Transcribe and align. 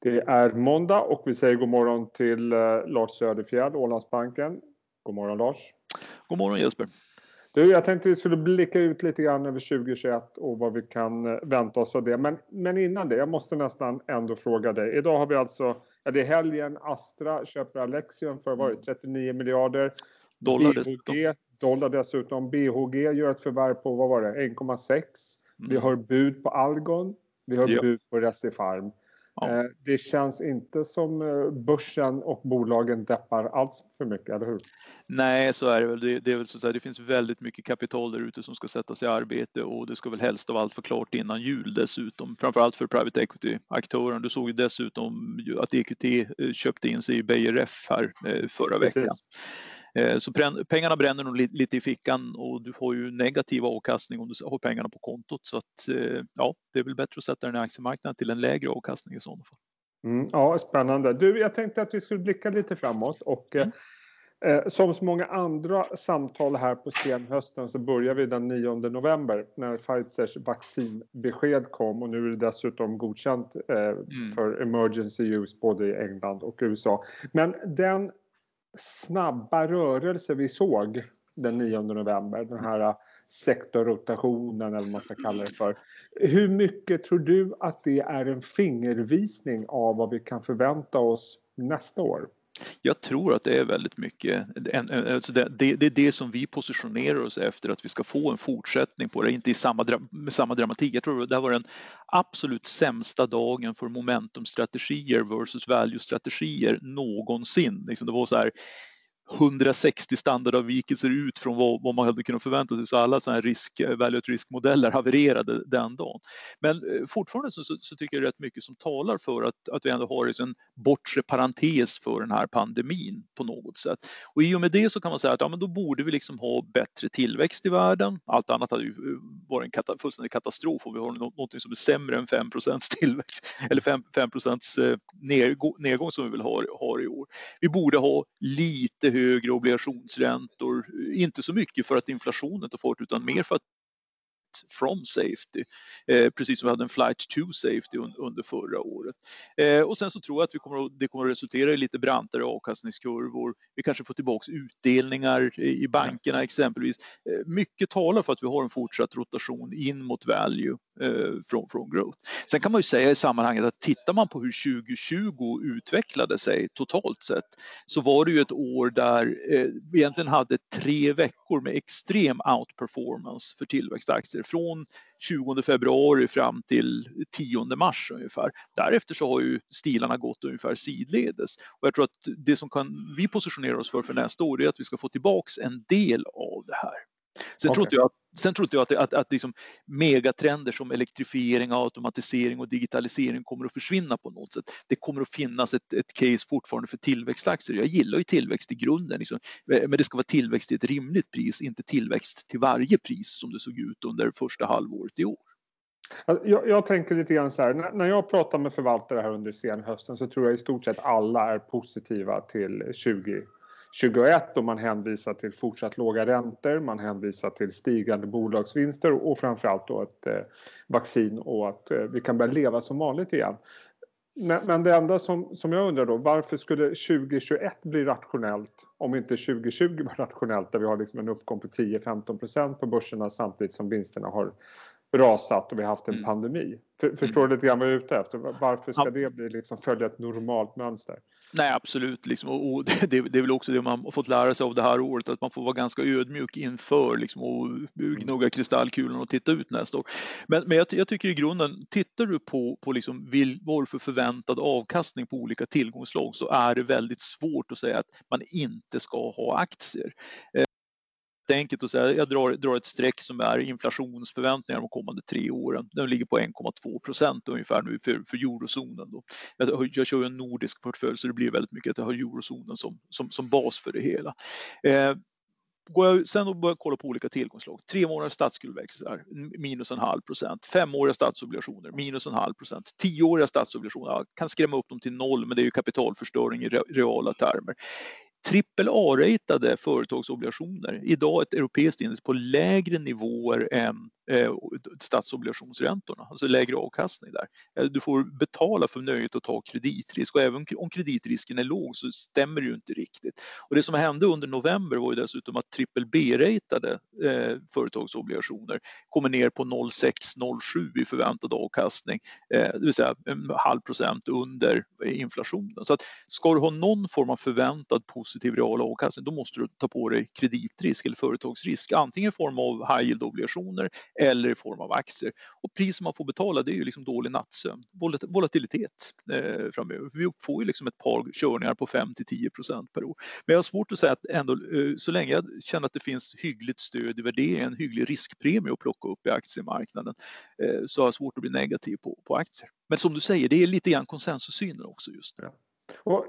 Det 0.00 0.18
är 0.18 0.52
måndag 0.52 1.00
och 1.00 1.22
vi 1.26 1.34
säger 1.34 1.54
god 1.54 1.68
morgon 1.68 2.10
till 2.10 2.52
eh, 2.52 2.86
Lars 2.86 3.10
Söderfjärd, 3.10 3.76
Ålandsbanken. 3.76 4.60
God 5.02 5.14
morgon 5.14 5.38
Lars. 5.38 5.56
God 6.28 6.38
morgon 6.38 6.60
Jesper. 6.60 6.88
Du, 7.54 7.70
jag 7.70 7.84
tänkte 7.84 8.08
vi 8.08 8.16
skulle 8.16 8.36
blicka 8.36 8.80
ut 8.80 9.02
lite 9.02 9.22
grann 9.22 9.46
över 9.46 9.78
2021 9.78 10.38
och 10.38 10.58
vad 10.58 10.72
vi 10.72 10.82
kan 10.82 11.26
eh, 11.26 11.38
vänta 11.42 11.80
oss 11.80 11.96
av 11.96 12.04
det. 12.04 12.16
Men, 12.16 12.38
men 12.48 12.78
innan 12.78 13.08
det, 13.08 13.16
jag 13.16 13.28
måste 13.28 13.56
nästan 13.56 14.00
ändå 14.08 14.36
fråga 14.36 14.72
dig. 14.72 14.96
Idag 14.96 15.18
har 15.18 15.26
vi 15.26 15.34
alltså, 15.34 15.76
ja, 16.04 16.10
det 16.10 16.20
är 16.20 16.24
helgen, 16.24 16.78
Astra 16.80 17.46
köper 17.46 17.80
Alexion 17.80 18.38
för 18.38 18.56
vad 18.56 18.82
39 18.82 19.32
miljarder. 19.32 19.92
Dollar 20.38 20.72
dessutom. 20.72 21.34
dollar 21.60 21.88
dessutom. 21.88 22.50
BHG 22.50 22.94
gör 22.94 23.30
ett 23.30 23.40
förvärv 23.40 23.74
på, 23.74 23.94
vad 23.94 24.08
var 24.08 24.22
det, 24.22 24.28
1,6. 24.28 25.02
Mm. 25.58 25.70
Vi 25.70 25.76
har 25.76 25.96
bud 25.96 26.42
på 26.42 26.48
Algon. 26.48 27.14
Vi 27.46 27.56
har 27.56 27.68
ja. 27.68 27.82
bud 27.82 28.00
på 28.10 28.20
Recipharm. 28.20 28.92
Ja. 29.40 29.58
Eh, 29.58 29.64
det 29.84 29.98
känns 29.98 30.40
inte 30.40 30.84
som 30.84 31.22
eh, 31.22 31.50
börsen 31.50 32.22
och 32.22 32.40
bolagen 32.44 33.04
deppar 33.04 33.44
alls 33.44 33.84
för 33.98 34.04
mycket, 34.04 34.28
eller 34.28 34.46
hur? 34.46 34.60
Nej, 35.08 35.52
så 35.52 35.68
är 35.68 35.80
det 35.80 35.86
väl. 35.86 36.00
Det, 36.00 36.20
det, 36.20 36.32
är 36.32 36.36
väl 36.36 36.46
så 36.46 36.68
att 36.68 36.74
det 36.74 36.80
finns 36.80 36.98
väldigt 36.98 37.40
mycket 37.40 37.64
kapital 37.64 38.12
där 38.12 38.20
ute 38.20 38.42
som 38.42 38.54
ska 38.54 38.68
sättas 38.68 39.02
i 39.02 39.06
arbete 39.06 39.62
och 39.62 39.86
det 39.86 39.96
ska 39.96 40.10
väl 40.10 40.20
helst 40.20 40.50
av 40.50 40.56
allt 40.56 40.76
vara 40.76 40.82
klart 40.82 41.14
innan 41.14 41.42
jul 41.42 41.74
dessutom. 41.74 42.36
Framförallt 42.40 42.76
för 42.76 42.86
private 42.86 43.20
equity-aktören. 43.20 44.22
Du 44.22 44.28
såg 44.28 44.48
ju 44.48 44.52
dessutom 44.52 45.38
att 45.60 45.74
EQT 45.74 46.04
eh, 46.04 46.52
köpte 46.52 46.88
in 46.88 47.02
sig 47.02 47.16
i 47.16 47.22
Beijer 47.22 47.52
Ref 47.52 47.86
här 47.90 48.12
förra 48.48 48.78
veckan. 48.78 49.04
Precis. 49.04 49.22
Eh, 49.22 49.77
så 50.18 50.32
pengarna 50.68 50.96
bränner 50.96 51.24
nog 51.24 51.36
lite 51.36 51.76
i 51.76 51.80
fickan 51.80 52.34
och 52.38 52.62
du 52.62 52.72
får 52.72 52.94
ju 52.96 53.10
negativ 53.10 53.64
avkastning 53.64 54.20
om 54.20 54.28
du 54.28 54.34
har 54.44 54.58
pengarna 54.58 54.88
på 54.88 54.98
kontot. 54.98 55.40
Så 55.42 55.56
att, 55.56 55.88
eh, 55.96 56.22
ja, 56.34 56.54
det 56.72 56.78
är 56.78 56.84
väl 56.84 56.94
bättre 56.94 57.18
att 57.18 57.24
sätta 57.24 57.46
den 57.46 57.56
i 57.56 57.58
aktiemarknaden 57.58 58.14
till 58.14 58.30
en 58.30 58.40
lägre 58.40 58.70
avkastning 58.70 59.16
i 59.16 59.20
sådana 59.20 59.42
fall. 59.44 59.58
Mm, 60.12 60.28
ja, 60.32 60.58
spännande. 60.58 61.12
Du, 61.12 61.38
jag 61.38 61.54
tänkte 61.54 61.82
att 61.82 61.94
vi 61.94 62.00
skulle 62.00 62.20
blicka 62.20 62.50
lite 62.50 62.76
framåt 62.76 63.22
och 63.22 63.56
mm. 63.56 63.70
eh, 64.44 64.68
som 64.68 64.94
så 64.94 65.04
många 65.04 65.24
andra 65.24 65.84
samtal 65.84 66.56
här 66.56 66.74
på 66.74 66.90
senhösten 66.90 67.68
så 67.68 67.78
börjar 67.78 68.14
vi 68.14 68.26
den 68.26 68.48
9 68.48 68.74
november 68.74 69.46
när 69.56 69.76
Pfizers 69.76 70.36
vaccinbesked 70.36 71.70
kom 71.70 72.02
och 72.02 72.10
nu 72.10 72.26
är 72.26 72.30
det 72.30 72.46
dessutom 72.46 72.98
godkänt 72.98 73.56
eh, 73.68 73.76
mm. 73.76 74.32
för 74.34 74.62
emergency 74.62 75.24
use 75.24 75.56
både 75.60 75.86
i 75.86 75.94
England 75.94 76.42
och 76.42 76.58
USA. 76.62 77.04
Men 77.32 77.54
den 77.76 78.10
snabba 78.80 79.66
rörelse 79.66 80.34
vi 80.34 80.48
såg 80.48 81.02
den 81.34 81.58
9 81.58 81.82
november, 81.82 82.44
den 82.44 82.64
här 82.64 82.94
sektorrotationen 83.28 84.74
eller 84.74 84.78
vad 84.78 84.90
man 84.90 85.00
ska 85.00 85.14
kalla 85.14 85.44
det 85.44 85.56
för. 85.56 85.78
Hur 86.20 86.48
mycket 86.48 87.04
tror 87.04 87.18
du 87.18 87.54
att 87.60 87.84
det 87.84 88.00
är 88.00 88.26
en 88.26 88.42
fingervisning 88.42 89.64
av 89.68 89.96
vad 89.96 90.10
vi 90.10 90.20
kan 90.20 90.42
förvänta 90.42 90.98
oss 90.98 91.38
nästa 91.54 92.02
år? 92.02 92.28
Jag 92.82 93.00
tror 93.00 93.34
att 93.34 93.44
det 93.44 93.58
är 93.58 93.64
väldigt 93.64 93.96
mycket, 93.96 94.46
alltså 95.14 95.32
det, 95.32 95.48
det, 95.58 95.74
det, 95.74 95.86
är 95.86 95.90
det 95.90 96.12
som 96.12 96.30
vi 96.30 96.46
positionerar 96.46 97.20
oss 97.20 97.38
efter 97.38 97.68
att 97.68 97.84
vi 97.84 97.88
ska 97.88 98.04
få 98.04 98.30
en 98.30 98.38
fortsättning 98.38 99.08
på 99.08 99.22
det, 99.22 99.32
inte 99.32 99.50
i 99.50 99.54
samma, 99.54 99.86
med 100.10 100.32
samma 100.32 100.54
dramatik. 100.54 100.94
Jag 100.94 101.02
tror 101.02 101.22
att 101.22 101.28
det 101.28 101.34
här 101.34 101.42
var 101.42 101.50
den 101.50 101.64
absolut 102.06 102.66
sämsta 102.66 103.26
dagen 103.26 103.74
för 103.74 103.88
momentumstrategier 103.88 105.20
versus 105.20 105.68
value-strategier 105.68 106.78
någonsin. 106.82 107.84
Liksom 107.88 108.06
det 108.06 108.12
var 108.12 108.26
så 108.26 108.36
här, 108.36 108.50
160 109.32 110.16
standardavvikelser 110.16 111.10
ut 111.10 111.38
från 111.38 111.56
vad, 111.56 111.82
vad, 111.82 111.94
man 111.94 112.06
hade 112.06 112.22
kunnat 112.22 112.42
förvänta 112.42 112.76
sig, 112.76 112.86
så 112.86 112.96
alla 112.96 113.20
sådana 113.20 113.36
här 113.36 113.42
risk, 113.42 113.80
eh, 113.80 113.96
value 113.96 114.20
risk-modeller 114.24 114.90
havererade 114.90 115.64
den 115.66 115.96
dagen. 115.96 116.20
Men 116.60 116.76
eh, 116.76 117.06
fortfarande 117.08 117.50
så, 117.50 117.64
så, 117.64 117.76
så, 117.80 117.96
tycker 117.96 118.16
jag 118.16 118.24
rätt 118.26 118.38
mycket 118.38 118.62
som 118.62 118.76
talar 118.76 119.18
för 119.18 119.42
att, 119.42 119.68
att 119.72 119.86
vi 119.86 119.90
ändå 119.90 120.06
har 120.06 120.26
liksom 120.26 120.48
en 120.48 120.54
bortre 120.84 121.22
parentes 121.22 121.98
för 121.98 122.20
den 122.20 122.30
här 122.30 122.46
pandemin 122.46 123.24
på 123.36 123.44
något 123.44 123.78
sätt. 123.78 123.98
Och 124.34 124.42
i 124.42 124.54
och 124.54 124.60
med 124.60 124.72
det 124.72 124.90
så 124.90 125.00
kan 125.00 125.10
man 125.10 125.18
säga 125.18 125.32
att 125.32 125.40
ja, 125.40 125.48
men 125.48 125.58
då 125.58 125.66
borde 125.66 126.02
vi 126.02 126.10
liksom 126.10 126.38
ha 126.38 126.62
bättre 126.74 127.08
tillväxt 127.12 127.66
i 127.66 127.68
världen. 127.68 128.18
Allt 128.26 128.50
annat 128.50 128.70
hade 128.70 128.82
ju 128.82 128.90
eh, 128.90 128.94
varit 129.48 129.64
en 129.64 129.70
kata, 129.70 129.94
fullständig 130.00 130.32
katastrof 130.32 130.82
om 130.86 130.94
vi 130.94 131.00
har 131.00 131.12
något 131.12 131.62
som 131.62 131.70
är 131.70 131.76
sämre 131.76 132.18
än 132.18 132.26
5% 132.26 132.78
tillväxt 133.00 133.46
eller 133.70 133.80
5, 133.82 134.02
5 134.14 134.30
nedgång, 135.20 135.74
nedgång 135.78 136.10
som 136.10 136.24
vi 136.24 136.30
vill 136.30 136.40
ha, 136.40 136.62
ha 136.80 137.00
i 137.00 137.06
år. 137.06 137.26
Vi 137.60 137.68
borde 137.68 137.98
ha 137.98 138.24
lite 138.40 139.10
högre 139.18 139.52
obligationsräntor. 139.52 140.86
Inte 141.14 141.42
så 141.42 141.52
mycket 141.52 141.86
för 141.86 141.96
att 141.96 142.08
inflationen 142.08 142.70
tar 142.70 142.78
fart 142.78 143.00
utan 143.00 143.24
mer 143.24 143.42
för 143.42 143.54
att 143.54 143.62
from 144.78 145.04
safety, 145.04 145.64
eh, 146.06 146.30
precis 146.30 146.60
som 146.60 146.66
vi 146.66 146.70
hade 146.70 146.84
en 146.84 146.88
flight 146.88 147.18
to 147.18 147.52
safety 147.52 147.98
un, 147.98 148.14
under 148.18 148.42
förra 148.42 148.80
året. 148.80 149.16
Eh, 149.56 149.82
och 149.82 149.98
sen 149.98 150.10
så 150.10 150.20
tror 150.20 150.38
jag 150.38 150.44
att 150.44 150.54
vi 150.54 150.58
kommer 150.58 150.86
att, 150.86 150.98
det 150.98 151.08
kommer 151.08 151.24
att 151.24 151.30
resultera 151.30 151.72
i 151.72 151.76
lite 151.76 151.98
brantare 151.98 152.44
avkastningskurvor. 152.44 153.54
Vi 153.74 153.82
kanske 153.82 154.04
får 154.04 154.14
tillbaks 154.14 154.48
utdelningar 154.48 155.60
i 155.60 155.88
bankerna 155.88 156.42
exempelvis. 156.42 156.96
Eh, 156.98 157.46
mycket 157.46 157.90
talar 157.90 158.22
för 158.22 158.32
att 158.32 158.42
vi 158.42 158.46
har 158.46 158.62
en 158.62 158.70
fortsatt 158.70 159.16
rotation 159.16 159.72
in 159.72 160.04
mot 160.04 160.26
value 160.26 160.76
Eh, 161.00 161.32
från, 161.46 161.68
från 161.68 161.90
growth. 161.90 162.18
Sen 162.46 162.60
kan 162.60 162.72
man 162.72 162.78
ju 162.78 162.82
säga 162.82 163.10
i 163.10 163.14
sammanhanget 163.14 163.64
att 163.64 163.80
tittar 163.80 164.12
man 164.12 164.28
på 164.28 164.40
hur 164.40 164.82
2020 164.82 165.60
utvecklade 165.62 166.38
sig 166.38 166.68
totalt 166.74 167.22
sett 167.22 167.44
så 167.86 168.00
var 168.00 168.24
det 168.24 168.30
ju 168.30 168.40
ett 168.40 168.52
år 168.52 168.90
där 168.90 169.36
eh, 169.52 169.66
vi 169.92 169.98
egentligen 169.98 170.28
hade 170.28 170.58
tre 170.74 171.12
veckor 171.12 171.60
med 171.60 171.76
extrem 171.76 172.40
outperformance 172.58 173.56
för 173.58 173.64
tillväxtaktier 173.64 174.42
från 174.42 174.86
20 175.18 175.62
februari 175.62 176.28
fram 176.28 176.62
till 176.68 177.08
10 177.36 177.76
mars 177.76 178.10
ungefär. 178.14 178.50
Därefter 178.76 179.14
så 179.14 179.32
har 179.32 179.40
ju 179.40 179.60
stilarna 179.74 180.16
gått 180.16 180.44
ungefär 180.44 180.74
sidledes 180.74 181.56
och 181.80 181.86
jag 181.86 181.94
tror 181.94 182.04
att 182.04 182.44
det 182.46 182.56
som 182.56 182.70
kan 182.70 183.14
vi 183.16 183.28
positionera 183.28 183.78
oss 183.78 183.90
för 183.90 184.02
för 184.02 184.14
nästa 184.14 184.44
år 184.44 184.62
är 184.62 184.68
att 184.68 184.80
vi 184.80 184.84
ska 184.84 184.96
få 184.96 185.08
tillbaks 185.08 185.58
en 185.58 185.84
del 185.88 186.24
av 186.26 186.64
det 186.66 186.74
här. 186.74 187.17
Sen, 187.62 187.70
okay. 187.70 187.74
tror 187.74 187.86
inte 187.86 187.96
jag, 187.96 188.10
sen 188.38 188.54
tror 188.54 188.68
jag 188.72 188.82
att, 188.82 188.92
att, 188.92 189.14
att 189.14 189.32
liksom 189.32 189.52
megatrender 189.86 190.72
som 190.72 190.90
elektrifiering, 190.90 191.70
automatisering 191.72 192.60
och 192.60 192.68
digitalisering 192.68 193.44
kommer 193.44 193.64
att 193.64 193.72
försvinna 193.72 194.16
på 194.16 194.30
något 194.30 194.52
sätt. 194.52 194.64
Det 194.88 194.96
kommer 194.96 195.20
att 195.20 195.34
finnas 195.34 195.74
ett, 195.74 195.92
ett 195.92 196.12
case 196.14 196.46
fortfarande 196.48 196.88
för 196.88 196.96
tillväxtaktier. 196.96 197.76
Jag 197.76 197.86
gillar 197.86 198.18
ju 198.18 198.24
tillväxt 198.24 198.72
i 198.72 198.74
grunden, 198.74 199.18
liksom. 199.18 199.38
men 199.66 199.90
det 199.90 200.04
ska 200.04 200.16
vara 200.16 200.24
tillväxt 200.24 200.68
till 200.68 200.76
ett 200.76 200.84
rimligt 200.84 201.30
pris, 201.30 201.62
inte 201.62 201.82
tillväxt 201.82 202.48
till 202.48 202.60
varje 202.60 202.98
pris 202.98 203.38
som 203.40 203.52
det 203.52 203.58
såg 203.58 203.78
ut 203.78 204.04
under 204.06 204.30
första 204.34 204.66
halvåret 204.66 205.18
i 205.18 205.24
år. 205.24 205.38
Jag, 206.26 206.68
jag, 206.68 206.86
tänker 206.86 207.14
lite 207.14 207.34
grann 207.34 207.50
så 207.50 207.62
här, 207.62 207.74
när, 207.74 207.92
när 207.92 208.06
jag 208.06 208.30
pratar 208.30 208.58
med 208.58 208.72
förvaltare 208.72 209.20
här 209.20 209.30
under 209.30 209.52
senhösten 209.52 210.16
så 210.16 210.26
tror 210.26 210.46
jag 210.46 210.54
i 210.54 210.58
stort 210.58 210.84
sett 210.84 210.98
alla 210.98 211.54
är 211.54 211.58
positiva 211.58 212.40
till 212.40 212.82
20 212.92 213.42
2021 214.00 214.56
och 214.56 214.64
man 214.64 214.78
hänvisar 214.78 215.34
till 215.34 215.52
fortsatt 215.52 215.98
låga 215.98 216.26
räntor, 216.26 216.80
man 216.80 216.98
hänvisar 216.98 217.50
till 217.50 217.72
stigande 217.72 218.26
bolagsvinster 218.26 219.12
och 219.12 219.38
framförallt 219.38 219.88
då 219.88 220.02
ett 220.02 220.26
eh, 220.26 220.42
vaccin 220.86 221.38
och 221.38 221.68
att 221.68 221.90
eh, 221.90 221.98
vi 221.98 222.20
kan 222.20 222.38
börja 222.38 222.52
leva 222.52 222.80
som 222.80 222.98
vanligt 222.98 223.32
igen. 223.32 223.56
Men, 224.40 224.66
men 224.66 224.82
det 224.82 224.94
enda 224.94 225.18
som, 225.18 225.56
som 225.56 225.72
jag 225.72 225.88
undrar 225.88 226.06
då, 226.06 226.16
varför 226.16 226.56
skulle 226.56 226.84
2021 226.84 227.82
bli 227.82 228.04
rationellt 228.04 228.74
om 228.98 229.14
inte 229.14 229.36
2020 229.36 230.04
var 230.04 230.14
rationellt 230.26 230.72
där 230.72 230.78
vi 230.78 230.86
har 230.86 230.96
liksom 230.96 231.18
en 231.18 231.28
uppgång 231.28 231.60
på 231.60 231.68
10-15% 231.68 232.74
på 232.74 232.86
börserna 232.86 233.30
samtidigt 233.30 233.72
som 233.72 233.88
vinsterna 233.88 234.28
har 234.28 234.52
rasat 235.16 235.72
och 235.72 235.78
vi 235.78 235.82
har 235.82 235.88
haft 235.90 236.08
en 236.08 236.14
mm. 236.14 236.24
pandemi. 236.24 236.78
För, 237.00 237.16
förstår 237.16 237.48
du 237.48 237.54
lite 237.54 237.66
grann 237.66 237.78
vad 237.78 237.88
jag 237.88 237.94
är 237.94 237.98
ute 237.98 238.16
efter? 238.16 238.38
Varför 238.38 238.92
ska 238.92 239.04
ja. 239.04 239.10
det 239.10 239.30
bli 239.30 239.48
liksom 239.48 239.78
följa 239.78 240.06
ett 240.06 240.18
normalt 240.18 240.76
mönster? 240.76 241.18
Nej 241.54 241.72
absolut, 241.72 242.26
liksom. 242.26 242.50
och 242.50 242.84
det, 243.08 243.20
det, 243.20 243.38
är 243.38 243.42
väl 243.42 243.50
också 243.50 243.72
det 243.72 243.82
man 243.82 244.04
har 244.04 244.10
fått 244.10 244.28
lära 244.28 244.54
sig 244.54 244.64
av 244.64 244.74
det 244.74 244.82
här 244.82 245.00
året 245.00 245.28
att 245.28 245.40
man 245.40 245.50
får 245.50 245.62
vara 245.62 245.72
ganska 245.72 246.02
ödmjuk 246.02 246.56
inför 246.56 247.16
liksom, 247.16 247.42
och 247.42 247.68
gnugga 247.94 248.50
kristallkulan 248.50 249.20
och 249.20 249.28
titta 249.28 249.52
ut 249.52 249.70
nästa 249.70 249.98
år. 249.98 250.04
Men, 250.48 250.64
men 250.66 250.78
jag, 250.78 250.86
jag 250.90 251.08
tycker 251.08 251.28
i 251.28 251.34
grunden, 251.34 251.86
tittar 251.90 252.26
du 252.26 252.38
på, 252.38 252.78
på 252.80 252.92
liksom, 252.92 253.26
vil, 253.30 253.58
vad 253.62 253.88
för 253.88 253.98
förväntad 253.98 254.58
avkastning 254.58 255.26
på 255.26 255.36
olika 255.36 255.66
tillgångslag 255.66 256.34
så 256.34 256.50
är 256.50 256.74
det 256.74 256.82
väldigt 256.82 257.20
svårt 257.20 257.72
att 257.72 257.78
säga 257.78 257.98
att 257.98 258.06
man 258.30 258.40
inte 258.52 259.00
ska 259.00 259.30
ha 259.30 259.58
aktier 259.58 260.12
jätteenkelt 261.48 261.84
att 261.84 261.90
säga, 261.90 262.12
jag 262.12 262.28
drar, 262.28 262.52
drar 262.52 262.76
ett 262.76 262.86
streck 262.86 263.20
som 263.20 263.40
är 263.40 263.58
inflationsförväntningar 263.58 264.80
de 264.80 264.88
kommande 264.88 265.22
tre 265.22 265.50
åren. 265.50 265.88
Den 265.92 266.10
ligger 266.10 266.24
på 266.24 266.38
1,2 266.38 267.00
procent 267.00 267.48
ungefär 267.48 267.82
nu 267.82 267.98
för, 268.02 268.22
för 268.26 268.36
eurozonen. 268.36 269.10
Då. 269.10 269.22
Jag, 269.56 269.88
jag 269.92 270.06
kör 270.06 270.24
en 270.24 270.36
nordisk 270.36 270.82
portfölj 270.82 271.16
så 271.16 271.26
det 271.26 271.32
blir 271.32 271.50
väldigt 271.50 271.72
mycket 271.72 271.90
att 271.90 271.98
jag 271.98 272.04
har 272.04 272.12
eurozonen 272.12 272.76
som, 272.76 272.98
som, 273.10 273.30
som 273.30 273.48
bas 273.48 273.78
för 273.78 273.92
det 273.92 274.00
hela. 274.00 274.34
Eh, 274.82 275.14
Går 275.90 276.06
jag 276.06 276.26
sen 276.26 276.48
och 276.48 276.56
börjar 276.56 276.76
kolla 276.78 276.96
på 276.96 277.08
olika 277.08 277.28
tillgångslag, 277.28 277.80
tre 277.92 278.06
månaders 278.06 278.32
statsskuldväxlar 278.32 279.24
minus 279.58 279.92
en 279.92 279.98
halv 279.98 280.20
procent, 280.20 280.66
femåriga 280.66 281.14
statsobligationer 281.14 281.90
minus 281.92 282.26
en 282.26 282.34
halv 282.34 282.54
procent, 282.54 282.90
tioåriga 282.98 283.46
statsobligationer, 283.46 284.12
jag 284.12 284.26
kan 284.34 284.48
skrämma 284.48 284.76
upp 284.76 284.88
dem 284.88 285.00
till 285.00 285.12
noll 285.12 285.46
men 285.46 285.56
det 285.56 285.62
är 285.62 285.64
ju 285.64 285.70
kapitalförstöring 285.70 286.62
i 286.62 286.68
reala 286.68 287.32
termer. 287.32 287.74
Trippel 288.46 288.88
A-ratade 288.90 289.76
företagsobligationer, 289.76 291.00
idag 291.04 291.42
ett 291.42 291.54
europeiskt 291.54 292.00
index 292.00 292.20
på 292.20 292.32
lägre 292.32 292.98
nivåer 292.98 293.68
än 293.72 293.96
eh, 294.28 294.52
statsobligationsräntorna, 295.00 296.26
alltså 296.30 296.46
lägre 296.46 296.76
avkastning 296.76 297.32
där. 297.32 297.46
Eh, 297.80 297.90
du 297.90 298.00
får 298.00 298.38
betala 298.38 298.88
för 298.88 299.00
nöjet 299.00 299.36
att 299.36 299.42
ta 299.42 299.60
kreditrisk 299.60 300.34
och 300.34 300.42
även 300.42 300.66
om 300.76 300.90
kreditrisken 300.90 301.58
är 301.58 301.64
låg 301.64 301.96
så 301.96 302.10
stämmer 302.10 302.60
det 302.60 302.66
ju 302.66 302.74
inte 302.74 302.92
riktigt. 302.92 303.40
Och 303.68 303.76
det 303.76 303.82
som 303.82 303.94
hände 303.94 304.26
under 304.26 304.48
november 304.48 304.96
var 304.96 305.12
ju 305.12 305.20
dessutom 305.20 305.56
att 305.56 305.70
trippel 305.70 306.06
B-ratade 306.06 306.98
eh, 307.24 307.56
företagsobligationer 307.74 308.80
kommer 309.08 309.28
ner 309.28 309.50
på 309.50 309.64
0,6-0,7 309.64 311.02
i 311.02 311.04
förväntad 311.04 311.52
avkastning, 311.52 312.18
eh, 312.54 312.60
det 312.60 312.80
vill 312.80 312.94
säga 312.94 313.14
en 313.26 313.50
halv 313.56 313.80
procent 313.80 314.28
under 314.28 314.84
inflationen. 315.04 315.84
Så 315.84 315.94
att 315.94 316.02
ska 316.26 316.54
du 316.54 316.60
ha 316.60 316.70
någon 316.70 317.08
form 317.08 317.30
av 317.30 317.36
förväntad 317.36 318.06
positiv 318.06 318.54
real 318.54 318.82
avkastning 318.82 319.24
då 319.24 319.30
måste 319.30 319.60
du 319.60 319.68
ta 319.78 319.88
på 319.88 320.08
dig 320.08 320.26
kreditrisk 320.40 321.06
eller 321.06 321.16
företagsrisk, 321.16 321.92
antingen 321.92 322.28
i 322.28 322.32
form 322.32 322.58
av 322.58 322.98
high 322.98 323.08
yield-obligationer 323.08 323.88
eller 324.18 324.50
i 324.50 324.54
form 324.54 324.80
av 324.80 324.92
aktier. 324.92 325.32
Och 325.62 325.74
priset 325.74 326.00
man 326.00 326.14
får 326.14 326.24
betala 326.24 326.62
det 326.62 326.72
är 326.72 326.74
ju 326.74 326.84
liksom 326.84 327.04
dålig 327.04 327.30
nattsömn, 327.30 327.82
volatilitet 328.28 329.14
eh, 329.32 329.70
framöver. 329.72 330.10
Vi 330.14 330.30
får 330.42 330.62
ju 330.62 330.66
liksom 330.66 330.86
ett 330.86 330.98
par 330.98 331.32
körningar 331.32 331.74
på 331.74 331.86
5 331.86 332.14
till 332.14 332.26
10 332.26 332.50
procent 332.50 332.92
per 332.92 333.04
år. 333.04 333.14
Men 333.46 333.52
jag 333.52 333.58
har 333.58 333.62
svårt 333.62 333.92
att 333.92 333.98
säga 333.98 334.12
att 334.12 334.24
ändå, 334.30 334.52
eh, 334.52 334.96
så 334.96 335.12
länge 335.12 335.32
jag 335.32 335.44
känner 335.64 335.86
att 335.86 335.92
det 335.92 336.02
finns 336.02 336.34
hyggligt 336.38 336.80
stöd 336.80 337.18
i 337.18 337.22
värderingen, 337.22 337.66
en 337.66 337.76
hygglig 337.76 338.10
riskpremie 338.10 338.72
att 338.72 338.78
plocka 338.78 339.08
upp 339.08 339.26
i 339.26 339.30
aktiemarknaden, 339.30 340.14
eh, 340.62 340.80
så 340.86 341.02
har 341.02 341.06
jag 341.06 341.14
svårt 341.14 341.38
att 341.38 341.42
bli 341.42 341.50
negativ 341.50 341.96
på, 341.96 342.18
på 342.24 342.36
aktier. 342.36 342.70
Men 342.88 342.98
som 342.98 343.14
du 343.14 343.20
säger, 343.20 343.48
det 343.48 343.62
är 343.62 343.66
lite 343.66 343.90
grann 343.90 344.06
konsensussynen 344.06 344.84
också 344.84 345.10
just 345.10 345.38
nu. 345.38 345.48
Ja. 346.04 346.26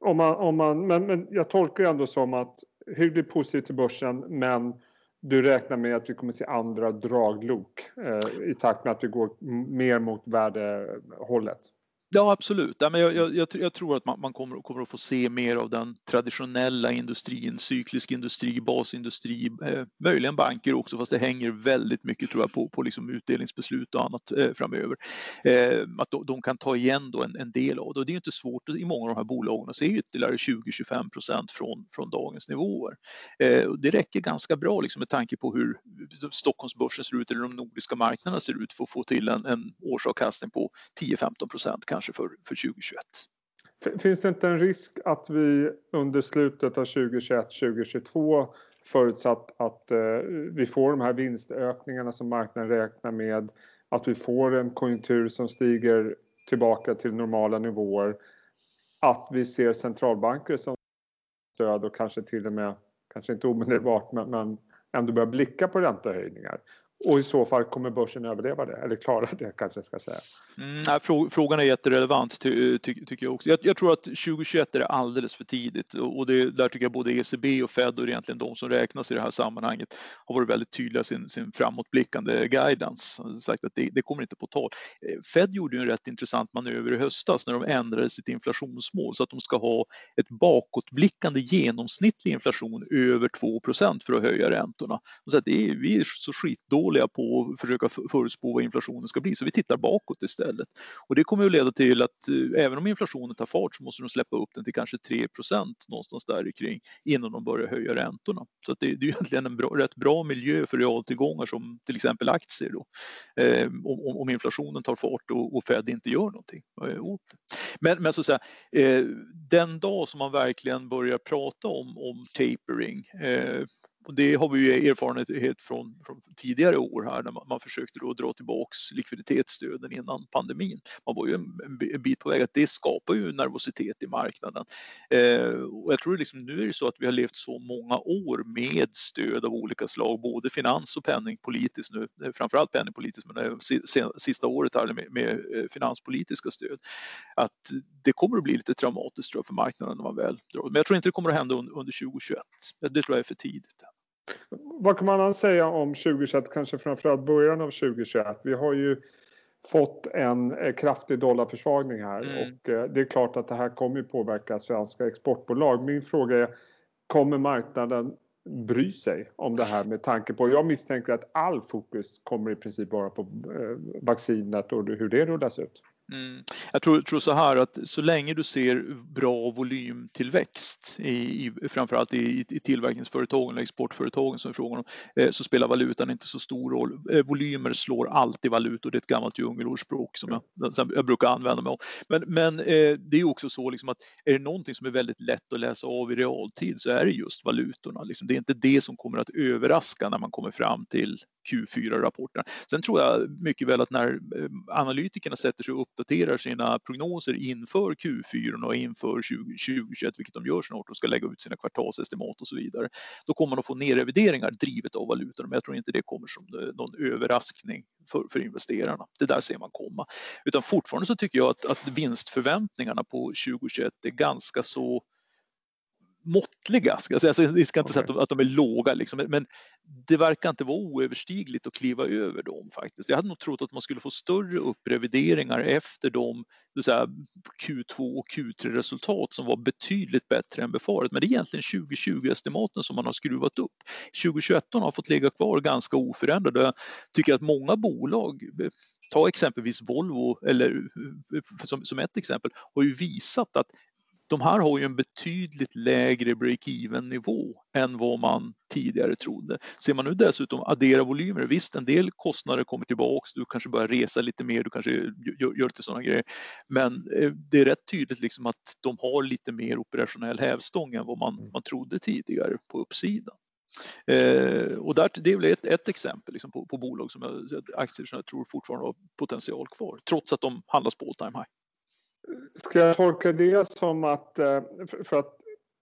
om 0.00 0.16
man, 0.16 0.34
om 0.34 0.56
man, 0.56 0.86
men, 0.86 1.06
men 1.06 1.26
jag 1.30 1.50
tolkar 1.50 1.84
ändå 1.84 2.06
som 2.06 2.34
att 2.34 2.58
hyggligt 2.96 3.30
positivt 3.30 3.66
till 3.66 3.74
börsen 3.74 4.18
men 4.18 4.74
du 5.20 5.42
räknar 5.42 5.76
med 5.76 5.96
att 5.96 6.10
vi 6.10 6.14
kommer 6.14 6.32
se 6.32 6.44
andra 6.44 6.92
draglok 6.92 7.90
eh, 8.06 8.50
i 8.50 8.54
takt 8.54 8.84
med 8.84 8.90
att 8.90 9.04
vi 9.04 9.08
går 9.08 9.30
mer 9.68 9.98
mot 9.98 10.22
värdehållet? 10.24 11.58
Ja, 12.10 12.32
absolut. 12.32 12.76
Ja, 12.78 12.90
men 12.90 13.00
jag, 13.00 13.34
jag, 13.34 13.48
jag, 13.52 13.72
tror 13.72 13.96
att 13.96 14.04
man, 14.04 14.20
man, 14.20 14.32
kommer, 14.32 14.56
kommer 14.56 14.82
att 14.82 14.88
få 14.88 14.98
se 14.98 15.28
mer 15.28 15.56
av 15.56 15.70
den 15.70 15.96
traditionella 16.10 16.92
industrin, 16.92 17.58
cyklisk 17.58 18.12
industri, 18.12 18.60
basindustri, 18.60 19.50
eh, 19.64 19.84
möjligen 20.04 20.36
banker 20.36 20.74
också, 20.74 20.98
fast 20.98 21.10
det 21.10 21.18
hänger 21.18 21.50
väldigt 21.50 22.04
mycket 22.04 22.30
tror 22.30 22.42
jag 22.42 22.52
på, 22.52 22.68
på 22.68 22.82
liksom 22.82 23.10
utdelningsbeslut 23.10 23.94
och 23.94 24.04
annat 24.04 24.32
eh, 24.32 24.52
framöver. 24.54 24.96
Eh, 25.44 25.80
att 25.98 26.10
de, 26.10 26.26
de, 26.26 26.42
kan 26.42 26.58
ta 26.58 26.76
igen 26.76 27.10
då 27.10 27.22
en, 27.22 27.36
en, 27.36 27.52
del 27.52 27.78
av 27.78 27.94
det 27.94 28.00
och 28.00 28.06
det 28.06 28.12
är 28.12 28.16
inte 28.16 28.32
svårt 28.32 28.68
i 28.68 28.84
många 28.84 29.02
av 29.02 29.08
de 29.08 29.16
här 29.16 29.24
bolagen 29.24 29.68
att 29.68 29.76
se 29.76 29.86
ytterligare 29.86 30.36
20-25 30.36 31.10
procent 31.10 31.50
från, 31.50 31.86
från 31.92 32.10
dagens 32.10 32.48
nivåer. 32.48 32.94
Eh, 33.38 33.72
det 33.72 33.90
räcker 33.90 34.20
ganska 34.20 34.56
bra 34.56 34.80
liksom, 34.80 35.00
med 35.00 35.08
tanke 35.08 35.36
på 35.36 35.54
hur 35.54 35.76
Stockholmsbörsen 36.30 37.04
ser 37.04 37.20
ut 37.20 37.30
eller 37.30 37.42
de 37.42 37.56
nordiska 37.56 37.96
marknaderna 37.96 38.40
ser 38.40 38.62
ut 38.62 38.72
för 38.72 38.84
att 38.84 38.90
få 38.90 39.04
till 39.04 39.28
en, 39.28 39.46
en 39.46 39.72
årsavkastning 39.82 40.50
på 40.50 40.70
10-15 41.00 41.48
procent 41.48 41.86
kanske 41.98 42.12
för, 42.12 42.28
för 42.28 42.68
2021. 42.68 44.02
Finns 44.02 44.20
det 44.20 44.28
inte 44.28 44.48
en 44.48 44.58
risk 44.58 44.98
att 45.04 45.30
vi 45.30 45.70
under 45.92 46.20
slutet 46.20 46.78
av 46.78 46.84
2021-2022 46.84 48.48
förutsatt 48.84 49.60
att 49.60 49.90
eh, 49.90 49.98
vi 50.52 50.66
får 50.66 50.90
de 50.90 51.00
här 51.00 51.12
vinstökningarna 51.12 52.12
som 52.12 52.28
marknaden 52.28 52.70
räknar 52.70 53.10
med, 53.10 53.52
att 53.88 54.08
vi 54.08 54.14
får 54.14 54.54
en 54.54 54.70
konjunktur 54.70 55.28
som 55.28 55.48
stiger 55.48 56.16
tillbaka 56.48 56.94
till 56.94 57.14
normala 57.14 57.58
nivåer, 57.58 58.16
att 59.00 59.28
vi 59.32 59.44
ser 59.44 59.72
centralbanker 59.72 60.56
som 60.56 60.76
stöd 61.54 61.84
och 61.84 61.96
kanske 61.96 62.22
till 62.22 62.46
och 62.46 62.52
med, 62.52 62.74
kanske 63.12 63.32
inte 63.32 63.46
omedelbart, 63.46 64.12
men, 64.12 64.30
men 64.30 64.58
ändå 64.92 65.12
börjar 65.12 65.26
blicka 65.26 65.68
på 65.68 65.80
räntehöjningar. 65.80 66.60
Och 67.04 67.18
i 67.18 67.22
så 67.22 67.44
fall 67.44 67.64
kommer 67.64 67.90
börsen 67.90 68.24
överleva 68.24 68.66
det, 68.66 68.76
eller 68.76 68.96
klara 68.96 69.28
det 69.38 69.52
kanske 69.56 69.78
jag 69.78 69.84
ska 69.84 69.98
säga. 69.98 70.18
Mm, 70.58 71.30
frågan 71.30 71.60
är 71.60 71.64
jätterelevant 71.64 72.40
ty, 72.40 72.78
ty, 72.78 72.94
tycker 73.04 73.26
jag 73.26 73.34
också. 73.34 73.48
Jag, 73.48 73.58
jag, 73.62 73.76
tror 73.76 73.92
att 73.92 74.02
2021 74.02 74.74
är 74.74 74.80
alldeles 74.80 75.34
för 75.34 75.44
tidigt 75.44 75.94
och 75.94 76.26
det, 76.26 76.50
där 76.50 76.68
tycker 76.68 76.84
jag 76.84 76.92
både 76.92 77.12
ECB 77.12 77.62
och 77.62 77.70
Fed 77.70 77.98
och 77.98 78.08
egentligen 78.08 78.38
de 78.38 78.54
som 78.54 78.68
räknas 78.68 79.10
i 79.10 79.14
det 79.14 79.20
här 79.20 79.30
sammanhanget 79.30 79.94
har 80.26 80.34
varit 80.34 80.48
väldigt 80.48 80.70
tydliga 80.70 81.04
sin, 81.04 81.28
sin 81.28 81.52
framåtblickande 81.52 82.48
guidance. 82.48 83.22
Sagt 83.40 83.64
att 83.64 83.72
det, 83.74 83.90
det 83.92 84.02
kommer 84.02 84.22
inte 84.22 84.36
på 84.36 84.46
tal. 84.46 84.70
Eh, 85.08 85.20
Fed 85.34 85.54
gjorde 85.54 85.76
ju 85.76 85.82
en 85.82 85.88
rätt 85.88 86.06
intressant 86.06 86.52
manöver 86.52 86.92
i 86.92 86.98
höstas 86.98 87.46
när 87.46 87.54
de 87.54 87.64
ändrade 87.64 88.10
sitt 88.10 88.28
inflationsmål 88.28 89.14
så 89.14 89.22
att 89.22 89.30
de 89.30 89.40
ska 89.40 89.56
ha 89.56 89.84
ett 90.16 90.28
bakåtblickande 90.28 91.40
genomsnittlig 91.40 92.32
inflation 92.32 92.84
över 92.90 93.28
2% 93.28 94.00
för 94.04 94.12
att 94.12 94.22
höja 94.22 94.50
räntorna. 94.50 95.00
De 95.24 95.30
så 95.30 95.38
att 95.38 95.44
det 95.44 95.70
är, 95.70 95.74
vi 95.76 95.96
är 95.96 96.02
så 96.04 96.32
skitdåliga 96.32 96.87
jättedåliga 96.88 97.08
på 97.08 97.52
att 97.52 97.60
försöka 97.60 97.88
förutspå 98.10 98.52
vad 98.52 98.62
inflationen 98.62 99.08
ska 99.08 99.20
bli, 99.20 99.34
så 99.34 99.44
vi 99.44 99.50
tittar 99.50 99.76
bakåt 99.76 100.22
istället. 100.22 100.68
Och 101.08 101.14
det 101.14 101.24
kommer 101.24 101.46
att 101.46 101.52
leda 101.52 101.72
till 101.72 102.02
att 102.02 102.28
eh, 102.28 102.64
även 102.64 102.78
om 102.78 102.86
inflationen 102.86 103.34
tar 103.34 103.46
fart 103.46 103.74
så 103.74 103.84
måste 103.84 104.02
de 104.02 104.08
släppa 104.08 104.36
upp 104.36 104.48
den 104.54 104.64
till 104.64 104.74
kanske 104.74 104.96
3% 104.96 105.26
någonstans 105.88 106.24
där 106.24 106.52
kring 106.58 106.80
innan 107.04 107.32
de 107.32 107.44
börjar 107.44 107.68
höja 107.68 107.94
räntorna. 107.94 108.46
Så 108.66 108.74
det, 108.80 108.94
det, 108.96 109.06
är 109.06 109.08
egentligen 109.08 109.46
en 109.46 109.56
bra, 109.56 109.68
rätt 109.68 109.94
bra 109.94 110.24
miljö 110.24 110.66
för 110.66 110.78
realtillgångar 110.78 111.46
som 111.46 111.78
till 111.86 111.96
exempel 111.96 112.28
aktier 112.28 112.70
då, 112.72 112.84
eh, 113.42 113.66
om, 113.66 114.16
om, 114.16 114.30
inflationen 114.30 114.82
tar 114.82 114.96
fart 114.96 115.30
och, 115.32 115.56
och 115.56 115.64
Fed 115.64 115.88
inte 115.88 116.10
gör 116.10 116.30
någonting 116.30 116.62
eh, 116.86 117.04
åt 117.04 117.20
det. 117.30 117.36
Men, 117.80 118.02
men 118.02 118.12
så 118.12 118.20
att 118.20 118.26
säga, 118.26 118.38
eh, 118.72 119.04
den 119.50 119.80
dag 119.80 120.08
som 120.08 120.18
man 120.18 120.32
verkligen 120.32 120.88
börjar 120.88 121.18
prata 121.18 121.68
om, 121.68 121.98
om 121.98 122.24
tapering 122.34 123.04
eh, 123.22 123.64
och 124.08 124.14
det 124.14 124.34
har 124.34 124.48
vi 124.48 124.60
ju 124.60 124.90
erfarenhet 124.90 125.62
från, 125.62 125.94
från 126.06 126.20
tidigare 126.36 126.76
år 126.76 127.02
här 127.02 127.22
när 127.22 127.30
man, 127.30 127.46
man 127.48 127.60
försökte 127.60 127.98
då 127.98 128.12
dra 128.14 128.32
tillbaks 128.32 128.92
likviditetsstöden 128.92 129.92
innan 129.92 130.26
pandemin. 130.30 130.80
Man 131.06 131.14
var 131.14 131.26
ju 131.26 131.34
en, 131.34 131.58
en 131.94 132.02
bit 132.02 132.18
på 132.18 132.28
väg 132.28 132.42
att 132.42 132.54
det 132.54 132.66
skapar 132.66 133.14
ju 133.14 133.32
nervositet 133.32 134.02
i 134.02 134.06
marknaden. 134.06 134.64
Eh, 135.10 135.50
och 135.50 135.92
jag 135.92 136.00
tror 136.00 136.16
liksom, 136.16 136.44
nu 136.44 136.62
är 136.62 136.66
det 136.66 136.72
så 136.72 136.88
att 136.88 136.94
vi 136.98 137.06
har 137.06 137.12
levt 137.12 137.36
så 137.36 137.58
många 137.58 137.98
år 137.98 138.44
med 138.54 138.88
stöd 138.92 139.44
av 139.44 139.52
olika 139.52 139.88
slag, 139.88 140.20
både 140.20 140.50
finans 140.50 140.96
och 140.96 141.04
penningpolitiskt 141.04 141.94
nu, 141.94 142.08
eh, 142.24 142.32
framförallt 142.34 142.72
penningpolitiskt, 142.72 143.30
men 143.34 143.60
sista 144.18 144.46
året 144.46 144.74
här 144.74 144.92
med, 144.92 145.12
med 145.12 145.30
eh, 145.30 145.64
finanspolitiska 145.70 146.50
stöd, 146.50 146.78
att 147.36 147.70
det 148.04 148.12
kommer 148.12 148.36
att 148.36 148.44
bli 148.44 148.52
lite 148.52 148.74
traumatiskt 148.74 149.32
tror 149.32 149.38
jag, 149.38 149.46
för 149.46 149.54
marknaden 149.54 149.96
när 149.96 150.04
man 150.04 150.16
väl 150.16 150.38
drar. 150.54 150.64
Men 150.64 150.74
jag 150.74 150.86
tror 150.86 150.96
inte 150.96 151.08
det 151.08 151.12
kommer 151.12 151.30
att 151.30 151.36
hända 151.36 151.54
under, 151.54 151.72
under 151.72 151.92
2021. 152.04 152.38
Det 152.80 153.02
tror 153.02 153.16
jag 153.16 153.18
är 153.18 153.22
för 153.22 153.34
tidigt. 153.34 153.84
Vad 154.80 154.98
kan 154.98 155.06
man 155.06 155.34
säga 155.34 155.66
om 155.66 155.94
2021, 155.94 156.50
kanske 156.52 156.78
framförallt 156.78 157.26
början 157.26 157.60
av 157.60 157.70
2021? 157.70 158.40
Vi 158.44 158.54
har 158.54 158.72
ju 158.72 158.96
fått 159.66 160.06
en 160.06 160.52
eh, 160.52 160.74
kraftig 160.74 161.18
dollarförsvagning 161.18 162.02
här 162.02 162.22
mm. 162.22 162.36
och 162.36 162.68
eh, 162.68 162.84
det 162.84 163.00
är 163.00 163.04
klart 163.04 163.36
att 163.36 163.48
det 163.48 163.54
här 163.54 163.68
kommer 163.68 164.02
påverka 164.02 164.58
svenska 164.58 165.06
exportbolag. 165.06 165.84
Min 165.84 166.02
fråga 166.02 166.36
är, 166.36 166.48
kommer 167.06 167.38
marknaden 167.38 168.12
bry 168.48 168.90
sig 168.90 169.30
om 169.36 169.56
det 169.56 169.64
här 169.64 169.84
med 169.84 170.02
tanke 170.02 170.34
på, 170.34 170.48
jag 170.48 170.66
misstänker 170.66 171.12
att 171.12 171.30
all 171.32 171.62
fokus 171.62 172.20
kommer 172.24 172.50
i 172.50 172.56
princip 172.56 172.92
vara 172.92 173.10
på 173.10 173.22
eh, 173.22 174.02
vaccinet 174.02 174.72
och 174.72 174.86
hur 174.86 175.08
det 175.08 175.24
rullas 175.24 175.58
ut. 175.58 175.82
Mm. 176.12 176.44
Jag 176.72 176.82
tror, 176.82 177.02
tror, 177.02 177.20
så 177.20 177.32
här 177.32 177.56
att 177.56 177.78
så 177.84 178.02
länge 178.02 178.34
du 178.34 178.42
ser 178.42 178.82
bra 179.14 179.50
volymtillväxt 179.50 180.96
i, 181.00 181.10
i 181.46 181.68
framförallt 181.68 182.14
i, 182.14 182.44
i 182.48 182.60
tillverkningsföretagen 182.60 183.50
eller 183.50 183.62
exportföretagen 183.62 184.38
som 184.38 184.48
är 184.48 184.52
frågan 184.52 184.78
om, 184.78 184.84
eh, 185.22 185.30
så 185.30 185.44
spelar 185.44 185.68
valutan 185.68 186.10
inte 186.10 186.26
så 186.26 186.38
stor 186.38 186.70
roll. 186.70 187.00
Eh, 187.12 187.24
volymer 187.24 187.72
slår 187.72 188.08
alltid 188.08 188.50
valutor, 188.50 188.90
det 188.90 188.96
är 188.96 189.00
ett 189.00 189.06
gammalt 189.06 189.38
djungelordspråk 189.38 190.16
som 190.16 190.40
jag, 190.54 190.90
jag 190.94 191.06
brukar 191.06 191.28
använda 191.28 191.62
mig 191.62 191.70
av. 191.70 191.78
Men, 192.08 192.24
men 192.26 192.60
eh, 192.60 192.98
det 192.98 193.20
är 193.20 193.24
också 193.24 193.48
så 193.48 193.70
liksom 193.70 193.88
att 193.88 193.98
är 194.24 194.32
det 194.32 194.38
någonting 194.38 194.74
som 194.74 194.86
är 194.86 194.90
väldigt 194.90 195.20
lätt 195.20 195.52
att 195.52 195.60
läsa 195.60 195.86
av 195.86 196.12
i 196.12 196.14
realtid 196.14 196.74
så 196.80 196.90
är 196.90 197.04
det 197.04 197.10
just 197.10 197.44
valutorna. 197.44 198.02
Liksom. 198.02 198.28
Det 198.28 198.34
är 198.34 198.38
inte 198.38 198.54
det 198.54 198.80
som 198.80 198.96
kommer 198.96 199.18
att 199.18 199.30
överraska 199.30 200.08
när 200.08 200.18
man 200.18 200.30
kommer 200.30 200.50
fram 200.50 200.86
till 200.86 201.18
Q4-rapporterna. 201.52 202.44
Sen 202.70 202.82
tror 202.82 203.00
jag 203.00 203.42
mycket 203.42 203.68
väl 203.68 203.80
att 203.80 203.90
när 203.90 204.08
eh, 204.08 204.48
analytikerna 204.66 205.36
sätter 205.36 205.64
sig 205.64 205.74
och 205.74 205.82
uppdaterar 205.82 206.36
sina 206.36 206.78
prognoser 206.78 207.34
inför 207.34 207.94
Q4 207.94 208.64
och 208.64 208.74
inför 208.74 209.08
2021, 209.08 210.14
vilket 210.18 210.34
de 210.34 210.46
gör 210.46 210.62
snart 210.62 210.90
och 210.90 210.96
ska 210.96 211.06
lägga 211.06 211.28
ut 211.28 211.40
sina 211.40 211.56
kvartalsestimat 211.56 212.40
och 212.40 212.48
så 212.48 212.56
vidare, 212.56 212.88
då 213.26 213.34
kommer 213.34 213.50
man 213.50 213.58
att 213.58 213.66
få 213.66 213.74
nerrevideringar 213.74 214.50
drivet 214.50 214.94
av 214.94 215.08
valutan, 215.08 215.48
Men 215.48 215.56
jag 215.56 215.64
tror 215.64 215.76
inte 215.76 215.92
det 215.92 216.02
kommer 216.04 216.26
som 216.26 216.46
eh, 216.60 216.74
någon 216.74 217.12
överraskning 217.12 217.84
för, 218.10 218.24
för 218.32 218.40
investerarna. 218.40 219.04
Det 219.18 219.26
där 219.26 219.40
ser 219.40 219.58
man 219.58 219.70
komma. 219.72 220.06
Utan 220.44 220.62
fortfarande 220.62 221.06
så 221.06 221.16
tycker 221.16 221.38
jag 221.38 221.50
att, 221.50 221.64
att 221.64 221.88
vinstförväntningarna 221.88 223.04
på 223.04 223.32
2021 223.46 223.92
är 224.06 224.10
ganska 224.10 224.62
så 224.62 225.02
måttliga. 226.32 226.98
Ska 226.98 227.14
jag 227.14 227.20
säga. 227.20 227.30
Alltså, 227.30 227.54
vi 227.54 227.64
ska 227.64 227.80
inte 227.80 227.90
okay. 227.90 227.92
säga 227.92 228.02
att 228.02 228.08
de, 228.08 228.18
att 228.18 228.28
de 228.28 228.40
är 228.40 228.44
låga, 228.44 228.94
liksom, 228.94 229.20
men 229.28 229.46
det 230.08 230.16
verkar 230.16 230.50
inte 230.50 230.64
vara 230.64 230.78
oöverstigligt 230.78 231.66
att 231.66 231.74
kliva 231.74 232.04
över 232.04 232.42
dem 232.42 232.70
faktiskt. 232.74 233.08
Jag 233.08 233.16
hade 233.16 233.28
nog 233.28 233.38
trott 233.38 233.62
att 233.62 233.72
man 233.72 233.80
skulle 233.80 234.00
få 234.00 234.10
större 234.10 234.58
upprevideringar 234.58 235.60
efter 235.60 236.10
de 236.10 236.44
säga, 236.82 237.06
Q2 237.66 238.18
och 238.18 238.26
Q3-resultat 238.36 239.32
som 239.34 239.46
var 239.46 239.56
betydligt 239.56 240.28
bättre 240.28 240.62
än 240.62 240.72
befarat. 240.72 241.12
Men 241.12 241.20
det 241.20 241.26
är 241.26 241.28
egentligen 241.28 241.62
2020-estimaten 241.62 242.82
som 242.82 242.96
man 242.96 243.04
har 243.04 243.12
skruvat 243.12 243.58
upp. 243.58 243.72
2021 244.22 244.64
har 244.72 244.90
fått 244.90 245.08
ligga 245.08 245.30
kvar 245.30 245.60
ganska 245.60 245.96
oförändrade. 245.96 246.62
Jag 246.62 246.74
tycker 247.12 247.34
att 247.34 247.40
många 247.40 247.76
bolag, 247.76 248.42
ta 249.12 249.28
exempelvis 249.28 249.82
Volvo 249.88 250.46
eller 250.46 250.82
som, 251.64 251.84
som 251.84 251.98
ett 251.98 252.16
exempel, 252.16 252.50
har 252.74 252.82
ju 252.82 252.94
visat 252.94 253.56
att 253.56 253.66
de 254.28 254.40
här 254.40 254.58
har 254.58 254.78
ju 254.78 254.84
en 254.84 254.96
betydligt 254.96 255.74
lägre 255.74 256.34
break-even 256.34 257.08
nivå 257.08 257.62
än 257.74 257.98
vad 257.98 258.18
man 258.18 258.54
tidigare 258.70 259.16
trodde. 259.16 259.58
Ser 259.84 259.94
man 259.94 260.04
nu 260.04 260.14
dessutom 260.14 260.60
addera 260.60 261.04
volymer, 261.04 261.46
visst 261.46 261.74
en 261.74 261.84
del 261.84 262.10
kostnader 262.10 262.64
kommer 262.64 262.84
tillbaks, 262.84 263.32
du 263.32 263.44
kanske 263.48 263.68
börjar 263.68 263.88
resa 263.88 264.20
lite 264.20 264.44
mer, 264.44 264.64
du 264.64 264.70
kanske 264.70 264.90
gör, 264.90 265.58
gör 265.58 265.64
lite 265.64 265.82
sådana 265.82 266.02
grejer. 266.02 266.22
Men 266.68 266.94
eh, 267.16 267.30
det 267.30 267.60
är 267.60 267.64
rätt 267.64 267.86
tydligt 267.90 268.20
liksom 268.20 268.46
att 268.46 268.76
de 268.80 268.96
har 269.00 269.22
lite 269.22 269.52
mer 269.52 269.78
operationell 269.78 270.38
hävstång 270.38 270.94
än 270.94 271.06
vad 271.06 271.18
man, 271.18 271.50
man 271.52 271.62
trodde 271.62 271.98
tidigare 271.98 272.56
på 272.68 272.80
uppsidan. 272.80 273.36
Eh, 274.06 274.78
och 274.78 274.94
där, 274.94 275.10
det 275.14 275.32
är 275.32 275.36
väl 275.36 275.52
ett, 275.52 275.64
ett 275.64 275.88
exempel 275.88 276.32
liksom 276.32 276.50
på, 276.50 276.66
på 276.66 276.76
bolag 276.76 277.10
som 277.10 277.22
jag, 277.22 277.62
aktier 277.76 278.06
som 278.06 278.16
jag 278.16 278.26
tror 278.26 278.44
fortfarande 278.48 278.86
har 278.86 278.94
potential 279.18 279.66
kvar, 279.68 279.98
trots 280.08 280.32
att 280.32 280.40
de 280.40 280.62
handlas 280.66 280.94
på 280.94 281.06
all 281.06 281.14
time 281.14 281.38
high. 281.38 281.57
Ska 282.54 282.78
jag 282.78 282.96
tolka 282.96 283.32
det 283.32 283.68
som 283.68 284.04
att, 284.04 284.38
eh, 284.38 284.62
för 285.04 285.18
att 285.18 285.34